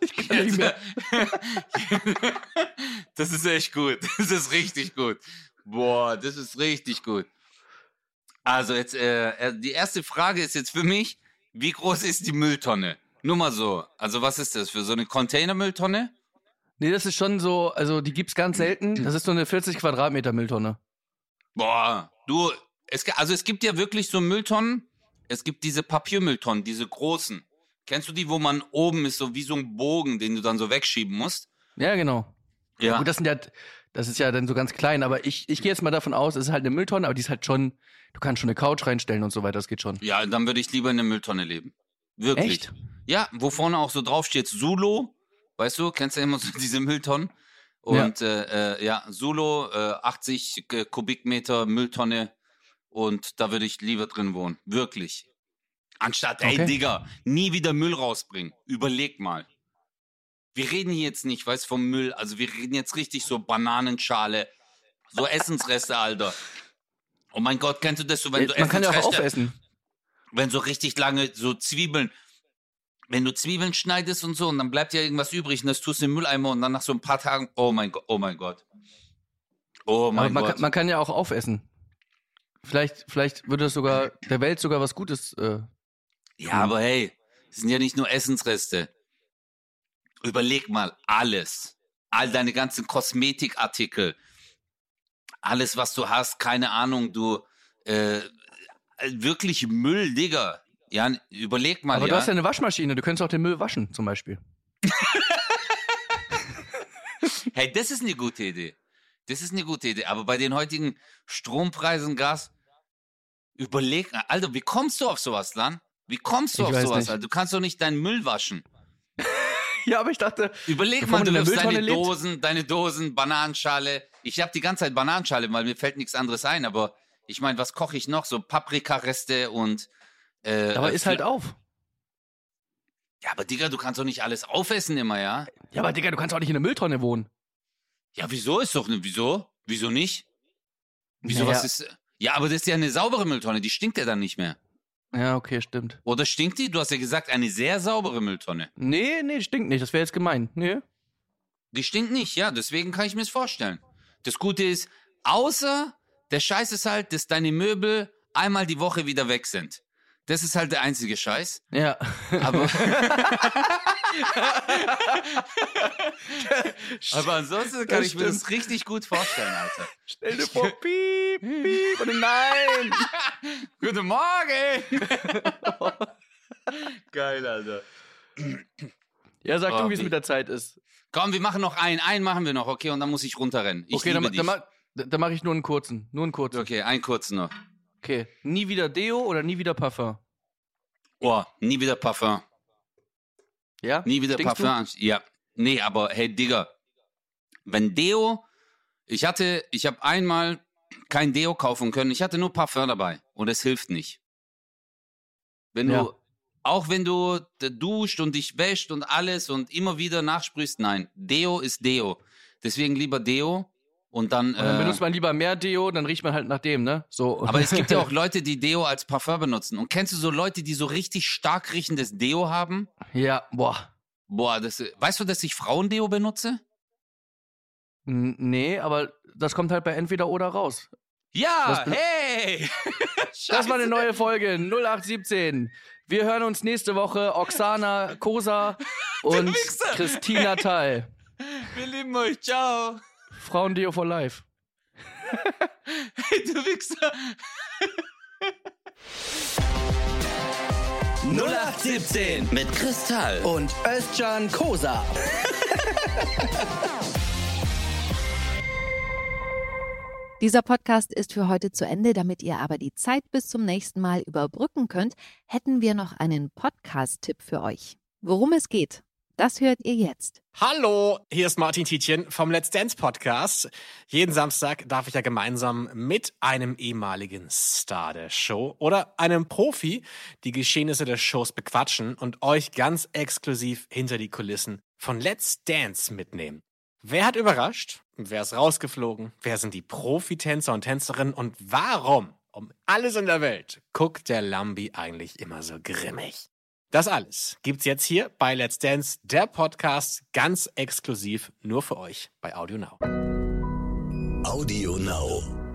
Ich 0.00 0.28
kann 0.28 0.46
nicht 0.46 0.58
mehr. 0.58 0.76
das 3.14 3.32
ist 3.32 3.46
echt 3.46 3.72
gut. 3.72 3.98
Das 4.18 4.30
ist 4.30 4.52
richtig 4.52 4.94
gut. 4.94 5.18
Boah, 5.64 6.16
das 6.16 6.36
ist 6.36 6.58
richtig 6.58 7.02
gut. 7.02 7.26
Also 8.42 8.74
jetzt, 8.74 8.94
äh, 8.94 9.30
äh, 9.30 9.54
die 9.58 9.72
erste 9.72 10.02
Frage 10.02 10.42
ist 10.42 10.54
jetzt 10.54 10.70
für 10.70 10.82
mich, 10.82 11.18
wie 11.52 11.72
groß 11.72 12.02
ist 12.04 12.26
die 12.26 12.32
Mülltonne? 12.32 12.96
Nur 13.22 13.36
mal 13.36 13.52
so. 13.52 13.84
Also 13.98 14.22
was 14.22 14.38
ist 14.38 14.54
das 14.54 14.70
für 14.70 14.82
so 14.82 14.92
eine 14.92 15.06
Containermülltonne? 15.06 16.10
Nee, 16.80 16.90
das 16.90 17.04
ist 17.04 17.14
schon 17.14 17.40
so, 17.40 17.72
also 17.72 18.00
die 18.00 18.12
gibt's 18.14 18.34
ganz 18.34 18.56
selten. 18.56 19.04
Das 19.04 19.14
ist 19.14 19.26
so 19.26 19.30
eine 19.30 19.44
40 19.44 19.76
Quadratmeter 19.76 20.32
Mülltonne. 20.32 20.78
Boah, 21.54 22.10
du, 22.26 22.50
es, 22.86 23.06
also 23.16 23.34
es 23.34 23.44
gibt 23.44 23.62
ja 23.62 23.76
wirklich 23.76 24.08
so 24.08 24.20
Mülltonnen. 24.20 24.88
Es 25.28 25.44
gibt 25.44 25.62
diese 25.62 25.82
Papiermülltonnen, 25.82 26.64
diese 26.64 26.88
großen. 26.88 27.44
Kennst 27.86 28.08
du 28.08 28.12
die, 28.12 28.28
wo 28.28 28.38
man 28.38 28.62
oben 28.70 29.04
ist, 29.04 29.18
so 29.18 29.34
wie 29.34 29.42
so 29.42 29.54
ein 29.54 29.76
Bogen, 29.76 30.18
den 30.18 30.34
du 30.36 30.40
dann 30.40 30.56
so 30.56 30.70
wegschieben 30.70 31.14
musst? 31.14 31.50
Ja, 31.76 31.94
genau. 31.96 32.34
Ja. 32.78 32.96
Gut, 32.96 33.06
das 33.06 33.16
sind 33.16 33.26
ja, 33.26 33.36
das 33.92 34.08
ist 34.08 34.18
ja 34.18 34.32
dann 34.32 34.48
so 34.48 34.54
ganz 34.54 34.72
klein, 34.72 35.02
aber 35.02 35.26
ich, 35.26 35.48
ich 35.48 35.60
gehe 35.60 35.70
jetzt 35.70 35.82
mal 35.82 35.90
davon 35.90 36.14
aus, 36.14 36.34
es 36.34 36.46
ist 36.46 36.52
halt 36.52 36.62
eine 36.62 36.70
Mülltonne, 36.70 37.06
aber 37.06 37.14
die 37.14 37.20
ist 37.20 37.28
halt 37.28 37.44
schon, 37.44 37.72
du 38.14 38.20
kannst 38.20 38.40
schon 38.40 38.48
eine 38.48 38.54
Couch 38.54 38.86
reinstellen 38.86 39.22
und 39.22 39.32
so 39.32 39.42
weiter, 39.42 39.58
das 39.58 39.68
geht 39.68 39.82
schon. 39.82 39.98
Ja, 40.00 40.24
dann 40.24 40.46
würde 40.46 40.60
ich 40.60 40.72
lieber 40.72 40.90
in 40.90 40.96
der 40.96 41.04
Mülltonne 41.04 41.44
leben. 41.44 41.74
Wirklich. 42.16 42.52
Echt? 42.52 42.72
Ja, 43.06 43.28
wo 43.32 43.50
vorne 43.50 43.76
auch 43.76 43.90
so 43.90 44.00
drauf 44.00 44.24
steht 44.24 44.48
Sulo. 44.48 45.14
Weißt 45.60 45.78
du, 45.78 45.90
kennst 45.92 46.16
du 46.16 46.22
immer 46.22 46.38
so 46.38 46.48
diese 46.58 46.80
Mülltonnen? 46.80 47.30
Und 47.82 48.20
ja, 48.20 48.26
äh, 48.42 48.74
äh, 48.80 48.84
ja 48.84 49.04
Sulo, 49.10 49.70
äh, 49.70 49.92
80 50.02 50.64
K- 50.66 50.84
Kubikmeter 50.86 51.66
Mülltonne. 51.66 52.32
Und 52.88 53.38
da 53.40 53.50
würde 53.52 53.66
ich 53.66 53.80
lieber 53.82 54.06
drin 54.06 54.32
wohnen. 54.32 54.58
Wirklich. 54.64 55.26
Anstatt, 55.98 56.40
ey, 56.42 56.54
Okay. 56.54 56.64
Digga, 56.66 57.06
nie 57.24 57.52
wieder 57.52 57.74
Müll 57.74 57.92
rausbringen. 57.94 58.54
Überleg 58.64 59.20
mal. 59.20 59.46
Wir 60.54 60.70
reden 60.72 60.90
hier 60.92 61.02
jetzt 61.04 61.26
nicht, 61.26 61.46
weißt 61.46 61.66
vom 61.66 61.84
Müll. 61.90 62.14
Also 62.14 62.38
wir 62.38 62.50
reden 62.52 62.74
jetzt 62.74 62.96
richtig 62.96 63.24
so 63.26 63.38
Bananenschale, 63.38 64.48
so 65.10 65.26
Essensreste, 65.26 65.96
Alter. 65.98 66.32
Oh 67.32 67.40
mein 67.40 67.58
Gott, 67.58 67.80
kennst 67.82 68.02
du 68.02 68.06
das 68.06 68.22
so, 68.22 68.32
wenn 68.32 68.48
du 68.48 68.54
Man 68.58 68.68
kann 68.70 68.82
ja 68.82 68.88
auch 68.90 68.94
Essensreste- 68.94 69.18
aufessen. 69.18 69.52
wenn 70.32 70.48
so 70.50 70.58
richtig 70.58 70.96
lange 70.98 71.30
so 71.34 71.52
Zwiebeln, 71.54 72.10
wenn 73.10 73.24
du 73.24 73.34
Zwiebeln 73.34 73.74
schneidest 73.74 74.22
und 74.22 74.36
so 74.36 74.48
und 74.48 74.58
dann 74.58 74.70
bleibt 74.70 74.94
ja 74.94 75.00
irgendwas 75.00 75.32
übrig 75.32 75.62
und 75.62 75.66
das 75.66 75.80
tust 75.80 76.00
du 76.00 76.06
im 76.06 76.14
Mülleimer 76.14 76.50
und 76.50 76.62
dann 76.62 76.72
nach 76.72 76.80
so 76.80 76.92
ein 76.92 77.00
paar 77.00 77.18
Tagen, 77.18 77.50
oh 77.56 77.72
mein 77.72 77.90
Gott, 77.90 78.04
oh 78.06 78.18
mein 78.18 78.36
Gott. 78.36 78.64
Oh 79.84 80.12
mein 80.12 80.32
man 80.32 80.44
Gott. 80.44 80.52
kann, 80.52 80.60
man 80.60 80.70
kann 80.70 80.88
ja 80.88 80.98
auch 80.98 81.08
aufessen. 81.08 81.60
Vielleicht, 82.64 83.06
vielleicht 83.08 83.48
würde 83.48 83.64
es 83.64 83.74
sogar 83.74 84.10
der 84.28 84.40
Welt 84.40 84.60
sogar 84.60 84.80
was 84.80 84.94
Gutes. 84.94 85.32
Äh, 85.32 85.58
ja, 86.36 86.52
aber 86.52 86.80
hey, 86.80 87.12
es 87.50 87.56
sind 87.56 87.68
ja 87.68 87.80
nicht 87.80 87.96
nur 87.96 88.08
Essensreste. 88.08 88.88
Überleg 90.22 90.68
mal, 90.68 90.96
alles. 91.06 91.78
All 92.10 92.30
deine 92.30 92.52
ganzen 92.52 92.86
Kosmetikartikel. 92.86 94.14
Alles, 95.40 95.76
was 95.76 95.94
du 95.94 96.08
hast, 96.08 96.38
keine 96.38 96.70
Ahnung, 96.70 97.12
du, 97.12 97.40
äh, 97.86 98.20
wirklich 99.02 99.66
Müll, 99.66 100.14
Digga. 100.14 100.62
Ja, 100.90 101.10
überleg 101.30 101.84
mal, 101.84 101.96
aber 101.96 102.06
ja. 102.06 102.14
du 102.14 102.16
hast 102.18 102.26
ja 102.26 102.32
eine 102.32 102.44
Waschmaschine, 102.44 102.94
du 102.96 103.02
könntest 103.02 103.22
auch 103.22 103.28
den 103.28 103.42
Müll 103.42 103.60
waschen, 103.60 103.92
zum 103.92 104.04
Beispiel. 104.04 104.38
Hey, 107.52 107.70
das 107.72 107.90
ist 107.90 108.02
eine 108.02 108.14
gute 108.14 108.44
Idee. 108.44 108.76
Das 109.28 109.42
ist 109.42 109.52
eine 109.52 109.64
gute 109.64 109.88
Idee. 109.88 110.06
Aber 110.06 110.24
bei 110.24 110.36
den 110.36 110.54
heutigen 110.54 110.96
Strompreisen, 111.26 112.16
Gas, 112.16 112.52
überleg, 113.54 114.08
Alter, 114.28 114.54
wie 114.54 114.60
kommst 114.60 115.00
du 115.00 115.08
auf 115.08 115.18
sowas 115.18 115.50
dann? 115.52 115.80
Wie 116.06 116.16
kommst 116.16 116.58
du 116.58 116.62
Ich 116.62 116.68
auf 116.68 116.80
sowas? 116.80 116.98
nicht. 116.98 117.10
Alter? 117.10 117.20
Du 117.20 117.28
kannst 117.28 117.52
doch 117.52 117.60
nicht 117.60 117.80
deinen 117.80 118.00
Müll 118.00 118.24
waschen. 118.24 118.64
Ja, 119.86 120.00
aber 120.00 120.10
ich 120.10 120.18
dachte, 120.18 120.52
Überleg 120.66 121.08
mal, 121.08 121.24
du 121.24 121.32
wirfst 121.32 121.56
deine 121.56 121.80
lebt? 121.80 121.96
Dosen, 121.96 122.40
deine 122.42 122.64
Dosen, 122.64 123.14
Bananenschale. 123.14 124.06
Ich 124.22 124.38
habe 124.40 124.52
die 124.54 124.60
ganze 124.60 124.84
Zeit 124.84 124.94
Bananenschale, 124.94 125.50
weil 125.50 125.64
mir 125.64 125.74
fällt 125.74 125.96
nichts 125.96 126.14
anderes 126.14 126.44
ein. 126.44 126.66
Aber 126.66 126.94
ich 127.26 127.40
meine, 127.40 127.56
was 127.56 127.72
koche 127.72 127.96
ich 127.96 128.06
noch? 128.06 128.26
So 128.26 128.40
Paprikareste 128.40 129.50
und. 129.50 129.88
Äh, 130.42 130.74
aber 130.74 130.92
äh, 130.92 130.94
ist 130.94 131.06
halt 131.06 131.22
auf. 131.22 131.54
Ja, 133.22 133.32
aber 133.32 133.44
Digga, 133.44 133.68
du 133.68 133.76
kannst 133.76 133.98
doch 133.98 134.04
nicht 134.04 134.22
alles 134.22 134.44
aufessen 134.44 134.96
immer, 134.96 135.20
ja? 135.20 135.46
Ja, 135.72 135.82
aber 135.82 135.92
Digga, 135.92 136.10
du 136.10 136.16
kannst 136.16 136.34
auch 136.34 136.40
nicht 136.40 136.48
in 136.48 136.54
der 136.54 136.60
Mülltonne 136.60 137.00
wohnen. 137.00 137.28
Ja, 138.14 138.30
wieso 138.30 138.60
ist 138.60 138.74
doch 138.74 138.88
ne? 138.88 138.98
Wieso? 139.02 139.46
Wieso 139.66 139.90
nicht? 139.90 140.26
Wieso 141.20 141.44
Naja. 141.44 141.56
was 141.56 141.64
ist? 141.64 141.96
Ja, 142.18 142.34
aber 142.34 142.46
das 142.46 142.56
ist 142.56 142.66
ja 142.66 142.74
eine 142.74 142.90
saubere 142.90 143.26
Mülltonne, 143.26 143.60
die 143.60 143.70
stinkt 143.70 143.98
ja 143.98 144.04
dann 144.04 144.20
nicht 144.20 144.38
mehr. 144.38 144.56
Ja, 145.12 145.36
okay, 145.36 145.60
stimmt. 145.60 146.00
Oder 146.04 146.24
stinkt 146.24 146.58
die? 146.58 146.70
Du 146.70 146.78
hast 146.78 146.90
ja 146.90 146.96
gesagt, 146.96 147.30
eine 147.30 147.50
sehr 147.50 147.80
saubere 147.80 148.20
Mülltonne. 148.20 148.70
Nee, 148.76 149.22
nee, 149.22 149.40
stinkt 149.40 149.68
nicht. 149.68 149.82
Das 149.82 149.92
wäre 149.92 150.02
jetzt 150.02 150.12
gemein. 150.12 150.48
Nee. 150.54 150.78
Die 151.72 151.82
stinkt 151.84 152.12
nicht, 152.12 152.36
ja, 152.36 152.50
deswegen 152.50 152.90
kann 152.90 153.06
ich 153.06 153.14
mir 153.14 153.22
es 153.22 153.28
vorstellen. 153.28 153.80
Das 154.24 154.38
Gute 154.38 154.64
ist, 154.64 154.88
außer 155.22 155.94
der 156.30 156.40
Scheiß 156.40 156.72
ist 156.72 156.86
halt, 156.86 157.12
dass 157.12 157.26
deine 157.26 157.52
Möbel 157.52 158.12
einmal 158.34 158.66
die 158.66 158.78
Woche 158.78 159.06
wieder 159.06 159.28
weg 159.28 159.46
sind. 159.46 159.82
Das 160.26 160.42
ist 160.42 160.54
halt 160.54 160.70
der 160.70 160.82
einzige 160.82 161.16
Scheiß. 161.16 161.62
Ja. 161.72 161.96
Aber, 162.42 162.62
aber 167.12 167.32
ansonsten 167.34 167.86
kann 167.86 167.98
Das 167.98 168.06
ich 168.06 168.14
mir 168.14 168.24
das 168.26 168.48
richtig 168.50 168.84
gut 168.84 169.04
vorstellen, 169.04 169.52
Alter. 169.52 169.88
Stell 170.06 170.36
dir 170.36 170.46
vor, 170.46 170.70
piep, 170.80 171.40
piep, 171.40 172.00
und 172.00 172.20
nein. 172.20 172.90
Guten 173.80 174.06
Morgen! 174.06 174.84
Geil, 177.12 177.46
Alter. 177.46 177.82
Ja, 179.42 179.58
sag 179.58 179.72
Oh, 179.72 179.82
du, 179.82 179.90
wie 179.90 179.94
es 179.94 180.02
mit 180.02 180.12
der 180.12 180.22
Zeit 180.22 180.48
ist. 180.48 180.80
Komm, 181.12 181.32
wir 181.32 181.40
machen 181.40 181.60
noch 181.60 181.76
einen. 181.76 181.98
Einen 182.00 182.24
machen 182.24 182.44
wir 182.44 182.52
noch, 182.52 182.68
okay? 182.68 182.90
Und 182.90 183.00
dann 183.00 183.10
muss 183.10 183.24
ich 183.24 183.36
runterrennen. 183.36 183.84
Ich 183.88 183.96
okay, 183.96 184.12
dann, 184.12 184.30
dann, 184.32 184.62
dann 184.94 185.20
mache 185.20 185.32
ich 185.32 185.42
nur 185.42 185.54
einen 185.54 185.62
kurzen. 185.62 186.08
Nur 186.12 186.22
einen 186.24 186.32
kurzen. 186.32 186.60
okay, 186.60 186.82
einen 186.82 187.02
kurzen 187.02 187.36
noch. 187.36 187.50
Okay. 188.02 188.26
Nie 188.42 188.66
wieder 188.66 188.88
Deo 188.88 189.18
oder 189.20 189.42
nie 189.42 189.58
wieder 189.58 189.74
Parfum? 189.74 190.16
Oh, 191.20 191.44
nie 191.60 191.78
wieder 191.78 191.96
Parfum. 191.96 192.42
Ja? 193.82 194.02
Nie 194.06 194.22
wieder 194.22 194.34
Stinkst 194.34 194.56
Parfum. 194.62 194.86
Ja. 194.98 195.22
Nee, 195.54 195.80
aber 195.82 196.08
hey, 196.10 196.34
Digga. 196.34 196.68
Wenn 197.64 197.94
Deo, 197.94 198.42
ich 199.04 199.24
hatte, 199.26 199.64
ich 199.70 199.84
habe 199.84 200.02
einmal 200.02 200.64
kein 201.10 201.32
Deo 201.34 201.54
kaufen 201.54 201.90
können. 201.90 202.10
Ich 202.10 202.22
hatte 202.22 202.38
nur 202.38 202.52
Parfum 202.52 202.88
dabei. 202.88 203.20
Und 203.34 203.48
es 203.48 203.62
hilft 203.62 203.90
nicht. 203.90 204.20
Wenn 205.74 205.88
du, 205.88 205.92
Ja. 205.94 206.08
auch 206.62 206.88
wenn 206.88 207.04
du 207.04 207.38
duscht 207.58 208.20
und 208.20 208.34
dich 208.34 208.56
wäscht 208.56 208.90
und 208.90 209.02
alles 209.02 209.50
und 209.50 209.70
immer 209.72 209.98
wieder 209.98 210.22
nachsprühst, 210.22 210.80
nein. 210.80 211.10
Deo 211.14 211.60
ist 211.60 211.84
Deo. 211.84 212.18
Deswegen 212.62 212.96
lieber 212.96 213.20
Deo 213.20 213.69
und 214.10 214.32
dann. 214.32 214.48
Und 214.54 214.58
dann 214.58 214.74
äh, 214.76 214.78
benutzt 214.78 215.00
man 215.00 215.12
lieber 215.12 215.32
mehr 215.32 215.56
Deo, 215.56 215.90
dann 215.90 216.04
riecht 216.06 216.22
man 216.24 216.32
halt 216.32 216.46
nach 216.48 216.58
dem, 216.58 216.82
ne? 216.84 217.04
So. 217.10 217.46
aber 217.46 217.60
es 217.60 217.70
gibt 217.70 217.90
ja 217.90 217.98
auch 218.02 218.10
Leute, 218.10 218.42
die 218.42 218.58
Deo 218.60 218.84
als 218.84 219.04
Parfum 219.04 219.40
benutzen. 219.40 219.78
Und 219.78 219.88
kennst 219.90 220.12
du 220.12 220.16
so 220.16 220.30
Leute, 220.30 220.62
die 220.62 220.74
so 220.74 220.86
richtig 220.86 221.26
stark 221.26 221.72
riechendes 221.72 222.16
Deo 222.16 222.48
haben? 222.48 222.88
ja, 223.12 223.44
boah. 223.52 223.88
Boah, 224.32 224.60
das, 224.60 224.80
weißt 225.00 225.18
du, 225.20 225.24
dass 225.24 225.42
ich 225.42 225.54
Frauendeo 225.56 226.06
benutze? 226.06 226.60
N- 228.06 228.36
Nee, 228.38 228.78
aber 228.78 229.12
das 229.34 229.54
kommt 229.54 229.72
halt 229.72 229.82
bei 229.84 229.92
entweder 229.92 230.28
oder 230.28 230.46
raus. 230.48 230.88
Ja, 231.32 231.84
Das 231.84 231.94
hey! 231.96 232.68
Das 233.48 233.68
war 233.68 233.76
eine 233.76 233.86
neue 233.86 234.12
Folge 234.14 234.54
0817. 234.58 235.70
Wir 236.06 236.24
hören 236.24 236.42
uns 236.42 236.62
nächste 236.62 236.94
Woche. 236.94 237.34
Oksana 237.34 238.16
Kosa 238.18 238.76
und. 239.22 239.54
Christina 239.94 240.56
Thal. 240.56 241.08
Wir 241.74 241.86
lieben 241.86 242.14
euch, 242.16 242.40
ciao! 242.40 243.00
Frauendeo 243.40 243.90
for 243.90 244.04
Life. 244.06 244.42
Hey, 244.94 246.44
du 246.46 246.54
Wichser! 246.54 247.10
0817 251.24 252.48
Mit 252.52 252.70
Kristall. 252.72 253.40
und 253.42 253.74
Özcan 253.86 254.52
Kosa. 254.52 255.02
Dieser 260.42 260.62
Podcast 260.62 261.12
ist 261.12 261.32
für 261.32 261.48
heute 261.48 261.72
zu 261.72 261.86
Ende. 261.86 262.12
Damit 262.12 262.42
ihr 262.42 262.58
aber 262.58 262.76
die 262.78 262.94
Zeit 262.94 263.22
bis 263.30 263.48
zum 263.48 263.64
nächsten 263.64 264.00
Mal 264.00 264.22
überbrücken 264.26 264.86
könnt, 264.88 265.14
hätten 265.46 265.80
wir 265.80 265.94
noch 265.94 266.12
einen 266.12 266.50
Podcast-Tipp 266.50 267.42
für 267.42 267.62
euch. 267.62 267.96
Worum 268.20 268.52
es 268.52 268.68
geht, 268.68 269.02
das 269.40 269.62
hört 269.62 269.78
ihr 269.84 269.94
jetzt. 269.94 270.42
Hallo, 270.60 271.18
hier 271.32 271.46
ist 271.46 271.58
Martin 271.58 271.86
Tietjen 271.86 272.30
vom 272.30 272.50
Let's 272.50 272.68
Dance 272.68 272.94
Podcast. 272.94 273.70
Jeden 274.06 274.34
Samstag 274.34 274.86
darf 274.86 275.08
ich 275.08 275.14
ja 275.14 275.22
gemeinsam 275.22 275.88
mit 275.94 276.34
einem 276.40 276.74
ehemaligen 276.76 277.48
Star 277.48 278.12
der 278.12 278.28
Show 278.28 278.74
oder 278.78 279.14
einem 279.18 279.48
Profi 279.48 280.04
die 280.44 280.52
Geschehnisse 280.52 281.06
der 281.06 281.16
Shows 281.16 281.52
bequatschen 281.52 282.16
und 282.16 282.42
euch 282.42 282.72
ganz 282.72 283.08
exklusiv 283.12 283.86
hinter 283.90 284.18
die 284.18 284.28
Kulissen 284.28 284.82
von 284.98 285.18
Let's 285.20 285.64
Dance 285.64 286.12
mitnehmen. 286.12 286.60
Wer 287.02 287.24
hat 287.24 287.36
überrascht? 287.36 288.02
Wer 288.18 288.42
ist 288.42 288.52
rausgeflogen? 288.52 289.32
Wer 289.40 289.56
sind 289.56 289.72
die 289.72 289.80
Profitänzer 289.80 290.74
und 290.74 290.82
Tänzerinnen? 290.82 291.32
Und 291.32 291.56
warum, 291.58 292.34
um 292.52 292.72
alles 292.84 293.16
in 293.16 293.24
der 293.24 293.40
Welt, 293.40 293.80
guckt 293.94 294.28
der 294.28 294.42
Lambi 294.42 294.90
eigentlich 294.92 295.40
immer 295.40 295.62
so 295.62 295.78
grimmig? 295.82 296.50
Das 296.90 297.06
alles 297.06 297.56
gibt's 297.62 297.84
jetzt 297.84 298.04
hier 298.04 298.32
bei 298.40 298.56
Let's 298.56 298.78
Dance, 298.78 299.18
der 299.22 299.46
Podcast, 299.46 300.24
ganz 300.32 300.68
exklusiv 300.74 301.52
nur 301.62 301.82
für 301.82 301.96
euch 301.96 302.32
bei 302.40 302.56
Audio 302.56 302.78
Now. 302.78 302.98
Audio 304.44 304.96
Now. 304.96 305.69